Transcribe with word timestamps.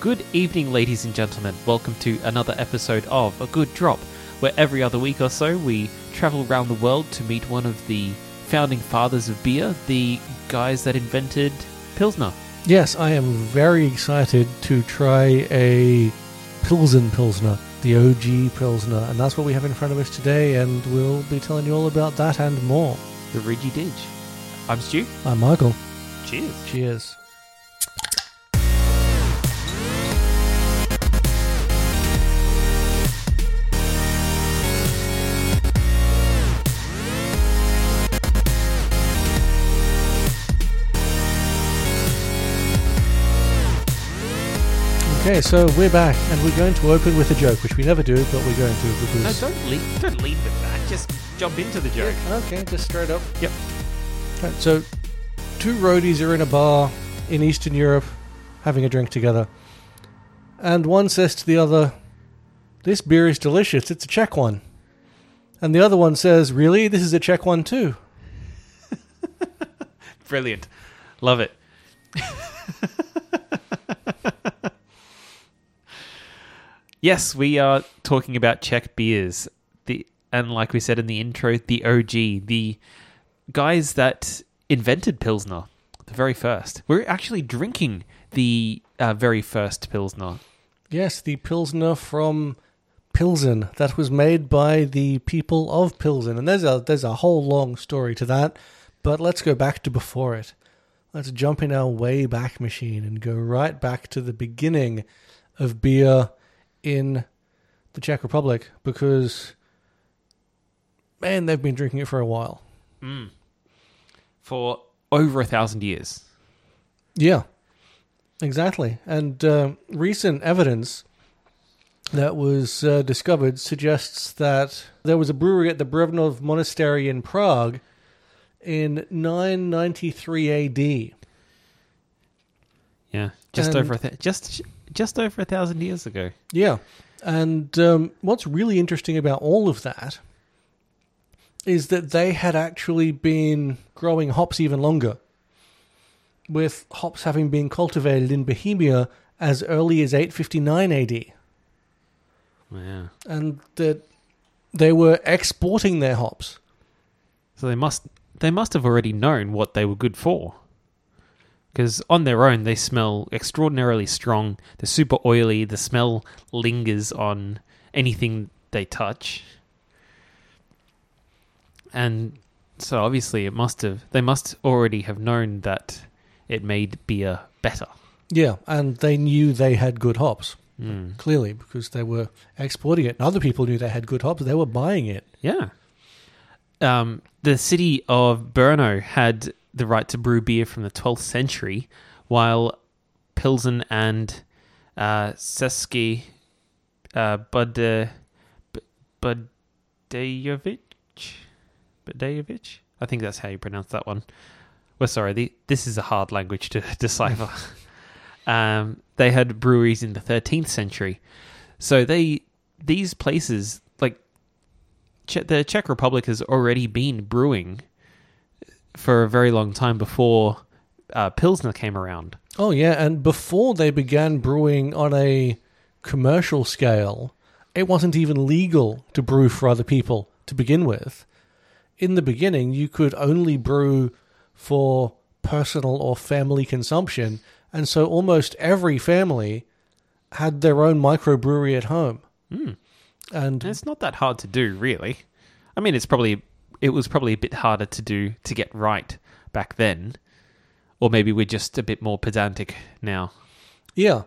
Good 0.00 0.24
evening, 0.32 0.72
ladies 0.72 1.04
and 1.04 1.12
gentlemen. 1.12 1.56
Welcome 1.66 1.96
to 1.96 2.20
another 2.22 2.54
episode 2.56 3.04
of 3.06 3.40
A 3.40 3.48
Good 3.48 3.74
Drop, 3.74 3.98
where 4.38 4.52
every 4.56 4.80
other 4.80 4.96
week 4.96 5.20
or 5.20 5.28
so 5.28 5.58
we 5.58 5.90
travel 6.12 6.46
around 6.48 6.68
the 6.68 6.74
world 6.74 7.10
to 7.10 7.24
meet 7.24 7.50
one 7.50 7.66
of 7.66 7.84
the 7.88 8.10
founding 8.46 8.78
fathers 8.78 9.28
of 9.28 9.42
beer, 9.42 9.74
the 9.88 10.20
guys 10.46 10.84
that 10.84 10.94
invented 10.94 11.52
Pilsner. 11.96 12.32
Yes, 12.64 12.94
I 12.94 13.10
am 13.10 13.24
very 13.48 13.88
excited 13.88 14.46
to 14.62 14.82
try 14.82 15.48
a 15.50 16.12
Pilsen 16.62 17.10
Pilsner, 17.10 17.58
the 17.82 17.96
OG 17.96 18.56
Pilsner, 18.56 19.04
and 19.10 19.18
that's 19.18 19.36
what 19.36 19.48
we 19.48 19.52
have 19.52 19.64
in 19.64 19.74
front 19.74 19.92
of 19.92 19.98
us 19.98 20.14
today, 20.14 20.54
and 20.56 20.86
we'll 20.94 21.24
be 21.24 21.40
telling 21.40 21.66
you 21.66 21.74
all 21.74 21.88
about 21.88 22.14
that 22.14 22.38
and 22.38 22.62
more. 22.62 22.96
The 23.32 23.40
Rigi 23.40 23.70
Dig. 23.70 23.92
I'm 24.68 24.78
Stu. 24.78 25.04
I'm 25.26 25.40
Michael. 25.40 25.74
Cheers. 26.24 26.66
Cheers. 26.66 27.17
Okay, 45.28 45.42
so 45.42 45.66
we're 45.76 45.90
back, 45.90 46.16
and 46.30 46.42
we're 46.42 46.56
going 46.56 46.72
to 46.72 46.90
open 46.90 47.14
with 47.18 47.30
a 47.30 47.34
joke, 47.34 47.62
which 47.62 47.76
we 47.76 47.84
never 47.84 48.02
do, 48.02 48.16
but 48.16 48.42
we're 48.46 48.56
going 48.56 48.74
to 48.74 48.86
No, 48.86 49.00
because. 49.00 49.40
don't 49.42 49.66
lead, 49.66 50.00
don't 50.00 50.22
lead 50.22 50.42
with 50.42 50.62
that. 50.62 50.88
Just 50.88 51.10
jump 51.36 51.58
into 51.58 51.80
the 51.80 51.90
joke. 51.90 52.14
Okay, 52.30 52.64
just 52.64 52.84
straight 52.86 53.10
up. 53.10 53.20
Yep. 53.38 53.50
Right, 54.42 54.54
so, 54.54 54.82
two 55.58 55.74
roadies 55.74 56.26
are 56.26 56.34
in 56.34 56.40
a 56.40 56.46
bar 56.46 56.90
in 57.28 57.42
Eastern 57.42 57.74
Europe 57.74 58.06
having 58.62 58.86
a 58.86 58.88
drink 58.88 59.10
together. 59.10 59.48
And 60.60 60.86
one 60.86 61.10
says 61.10 61.34
to 61.34 61.44
the 61.44 61.58
other, 61.58 61.92
This 62.84 63.02
beer 63.02 63.28
is 63.28 63.38
delicious, 63.38 63.90
it's 63.90 64.06
a 64.06 64.08
Czech 64.08 64.34
one. 64.34 64.62
And 65.60 65.74
the 65.74 65.80
other 65.80 65.98
one 65.98 66.16
says, 66.16 66.54
Really? 66.54 66.88
This 66.88 67.02
is 67.02 67.12
a 67.12 67.20
Czech 67.20 67.44
one 67.44 67.64
too. 67.64 67.96
Brilliant. 70.26 70.68
Love 71.20 71.40
it. 71.40 71.52
yes, 77.00 77.34
we 77.34 77.58
are 77.58 77.84
talking 78.02 78.36
about 78.36 78.60
Czech 78.60 78.96
beers. 78.96 79.48
The 79.86 80.06
and 80.32 80.52
like 80.52 80.72
we 80.72 80.80
said 80.80 80.98
in 80.98 81.06
the 81.06 81.20
intro, 81.20 81.56
the 81.58 81.84
OG, 81.84 82.46
the 82.46 82.78
guys 83.52 83.94
that 83.94 84.42
invented 84.68 85.20
Pilsner, 85.20 85.64
the 86.06 86.14
very 86.14 86.34
first. 86.34 86.82
We're 86.86 87.06
actually 87.06 87.42
drinking 87.42 88.04
the 88.32 88.82
uh, 88.98 89.14
very 89.14 89.42
first 89.42 89.90
Pilsner. 89.90 90.38
Yes, 90.90 91.20
the 91.20 91.36
Pilsner 91.36 91.94
from 91.94 92.56
Pilsen 93.12 93.68
that 93.76 93.96
was 93.96 94.10
made 94.10 94.48
by 94.48 94.84
the 94.84 95.18
people 95.20 95.70
of 95.72 95.98
Pilsen. 95.98 96.38
And 96.38 96.46
there's 96.46 96.64
a 96.64 96.82
there's 96.86 97.04
a 97.04 97.16
whole 97.16 97.44
long 97.44 97.76
story 97.76 98.14
to 98.16 98.24
that, 98.26 98.56
but 99.02 99.20
let's 99.20 99.42
go 99.42 99.54
back 99.54 99.82
to 99.82 99.90
before 99.90 100.34
it. 100.34 100.54
Let's 101.12 101.30
jump 101.30 101.62
in 101.62 101.72
our 101.72 101.88
way 101.88 102.26
back 102.26 102.60
machine 102.60 103.04
and 103.04 103.20
go 103.20 103.34
right 103.34 103.80
back 103.80 104.08
to 104.08 104.20
the 104.20 104.34
beginning 104.34 105.04
of 105.58 105.80
beer 105.80 106.30
in 106.82 107.24
the 107.94 108.00
Czech 108.00 108.22
Republic 108.22 108.70
because 108.84 109.54
man, 111.20 111.46
they've 111.46 111.60
been 111.62 111.74
drinking 111.74 112.00
it 112.00 112.08
for 112.08 112.18
a 112.20 112.26
while. 112.26 112.62
For 114.42 114.80
over 115.12 115.40
a 115.40 115.44
thousand 115.44 115.82
years. 115.82 116.24
Yeah, 117.14 117.42
exactly. 118.42 118.98
And 119.06 119.44
uh, 119.44 119.72
recent 119.88 120.42
evidence 120.42 121.04
that 122.12 122.36
was 122.36 122.82
uh, 122.84 123.02
discovered 123.02 123.60
suggests 123.60 124.32
that 124.32 124.84
there 125.02 125.18
was 125.18 125.28
a 125.28 125.34
brewery 125.34 125.68
at 125.68 125.78
the 125.78 125.84
Brevnov 125.84 126.40
Monastery 126.40 127.08
in 127.08 127.20
Prague 127.22 127.80
in 128.60 129.06
993 129.10 130.50
AD. 130.50 130.78
Yeah, 133.12 133.30
just 133.52 133.68
And- 133.70 133.76
over 133.78 133.94
a 133.94 133.98
th- 133.98 134.18
just 134.18 134.62
just 134.92 135.18
over 135.18 135.42
a 135.42 135.44
thousand 135.44 135.80
years 135.82 136.06
ago. 136.06 136.30
Yeah. 136.52 136.78
And 137.22 137.76
um, 137.78 138.12
what's 138.20 138.46
really 138.46 138.78
interesting 138.78 139.16
about 139.16 139.42
all 139.42 139.68
of 139.68 139.82
that 139.82 140.18
is 141.66 141.88
that 141.88 142.12
they 142.12 142.32
had 142.32 142.54
actually 142.54 143.10
been 143.12 143.78
growing 143.94 144.30
hops 144.30 144.60
even 144.60 144.80
longer, 144.80 145.18
with 146.48 146.86
hops 146.92 147.24
having 147.24 147.48
been 147.50 147.68
cultivated 147.68 148.30
in 148.32 148.44
Bohemia 148.44 149.08
as 149.40 149.62
early 149.64 150.02
as 150.02 150.14
859 150.14 150.92
AD. 150.92 151.24
Yeah. 152.70 153.08
and 153.26 153.60
that 153.76 154.06
they 154.74 154.92
were 154.92 155.18
exporting 155.24 156.00
their 156.00 156.16
hops. 156.16 156.58
So 157.56 157.66
they 157.66 157.74
must 157.74 158.02
they 158.40 158.50
must 158.50 158.74
have 158.74 158.84
already 158.84 159.12
known 159.12 159.52
what 159.52 159.74
they 159.74 159.84
were 159.84 159.96
good 159.96 160.16
for. 160.16 160.54
Because 161.72 162.02
on 162.10 162.24
their 162.24 162.44
own 162.46 162.64
they 162.64 162.74
smell 162.74 163.28
extraordinarily 163.32 164.06
strong. 164.06 164.58
They're 164.78 164.86
super 164.86 165.18
oily. 165.24 165.64
The 165.64 165.76
smell 165.76 166.24
lingers 166.52 167.12
on 167.12 167.60
anything 167.94 168.50
they 168.70 168.84
touch. 168.84 169.44
And 171.92 172.38
so 172.78 173.02
obviously 173.04 173.46
it 173.46 173.52
must 173.52 173.82
have 173.82 174.04
they 174.10 174.20
must 174.20 174.54
already 174.64 175.02
have 175.02 175.18
known 175.18 175.60
that 175.60 176.02
it 176.48 176.62
made 176.62 176.98
beer 177.06 177.40
better. 177.62 177.86
Yeah, 178.30 178.56
and 178.66 178.96
they 178.98 179.16
knew 179.16 179.52
they 179.52 179.74
had 179.74 180.00
good 180.00 180.18
hops, 180.18 180.56
Mm. 180.80 181.16
clearly, 181.16 181.54
because 181.54 181.88
they 181.90 182.02
were 182.02 182.28
exporting 182.58 183.06
it. 183.06 183.16
And 183.18 183.26
other 183.26 183.40
people 183.40 183.66
knew 183.66 183.78
they 183.78 183.88
had 183.88 184.06
good 184.06 184.22
hops, 184.22 184.42
they 184.44 184.54
were 184.54 184.66
buying 184.66 185.06
it. 185.06 185.24
Yeah. 185.40 185.70
Um, 186.80 187.22
the 187.42 187.56
city 187.58 188.04
of 188.08 188.52
Brno 188.54 189.00
had 189.00 189.52
the 189.74 189.86
right 189.86 190.08
to 190.08 190.18
brew 190.18 190.40
beer 190.40 190.64
from 190.66 190.82
the 190.82 190.90
12th 190.90 191.20
century, 191.20 191.88
while 192.26 192.78
Pilsen 193.34 193.84
and 193.90 194.42
uh, 194.96 195.32
Seski 195.32 196.22
uh, 197.14 197.38
Bud, 197.38 197.78
uh, 197.78 198.06
B- 198.72 198.80
Budejovic? 200.10 200.78
Budejovic? 202.06 202.78
I 203.00 203.06
think 203.06 203.22
that's 203.22 203.38
how 203.38 203.48
you 203.48 203.58
pronounce 203.58 203.88
that 203.88 204.06
one. 204.06 204.24
Well, 204.98 205.08
sorry, 205.08 205.32
the, 205.32 205.52
this 205.68 205.86
is 205.86 205.96
a 205.98 206.02
hard 206.02 206.32
language 206.32 206.70
to 206.70 206.82
decipher. 206.98 207.50
um, 208.50 209.00
they 209.16 209.30
had 209.30 209.60
breweries 209.60 210.02
in 210.02 210.14
the 210.14 210.20
13th 210.20 210.68
century. 210.68 211.20
So 211.78 212.04
they 212.04 212.42
these 212.84 213.14
places 213.14 213.80
like 214.00 214.20
Che- 215.26 215.42
the 215.42 215.64
Czech 215.64 215.88
Republic 215.88 216.26
has 216.26 216.42
already 216.42 216.86
been 216.86 217.24
brewing 217.24 217.80
for 218.98 219.22
a 219.22 219.28
very 219.28 219.50
long 219.52 219.72
time 219.72 219.96
before 219.96 220.58
uh, 221.12 221.30
Pilsner 221.30 221.72
came 221.72 221.96
around. 221.96 222.36
Oh, 222.58 222.72
yeah, 222.72 222.92
and 222.92 223.22
before 223.22 223.74
they 223.74 223.90
began 223.90 224.38
brewing 224.38 224.92
on 224.92 225.14
a 225.14 225.56
commercial 226.02 226.64
scale, 226.64 227.34
it 227.74 227.86
wasn't 227.86 228.16
even 228.16 228.46
legal 228.46 229.06
to 229.12 229.22
brew 229.22 229.48
for 229.48 229.68
other 229.68 229.84
people 229.84 230.28
to 230.46 230.54
begin 230.54 230.84
with. 230.84 231.24
In 231.98 232.16
the 232.16 232.22
beginning, 232.22 232.72
you 232.72 232.88
could 232.88 233.14
only 233.14 233.56
brew 233.56 234.10
for 234.52 235.14
personal 235.42 235.96
or 235.96 236.16
family 236.16 236.64
consumption, 236.64 237.38
and 237.72 237.88
so 237.88 238.04
almost 238.04 238.56
every 238.56 238.98
family 238.98 239.64
had 240.32 240.60
their 240.60 240.82
own 240.82 241.00
microbrewery 241.00 241.76
at 241.76 241.84
home. 241.84 242.20
Mm. 242.52 242.76
And 243.32 243.62
And 243.62 243.64
it's 243.64 243.84
not 243.84 244.00
that 244.00 244.16
hard 244.16 244.38
to 244.40 244.48
do, 244.48 244.74
really. 244.74 245.18
I 245.76 245.80
mean, 245.80 245.94
it's 245.94 246.06
probably 246.06 246.42
it 246.80 246.90
was 246.90 247.08
probably 247.08 247.32
a 247.32 247.38
bit 247.38 247.54
harder 247.54 247.86
to 247.86 248.02
do 248.02 248.34
to 248.44 248.54
get 248.54 248.74
right 248.74 249.16
back 249.52 249.76
then, 249.76 250.16
or 251.00 251.10
maybe 251.10 251.32
we're 251.32 251.44
just 251.44 251.78
a 251.78 251.82
bit 251.82 252.02
more 252.02 252.18
pedantic 252.18 252.76
now. 253.02 253.32
Yeah. 253.94 254.22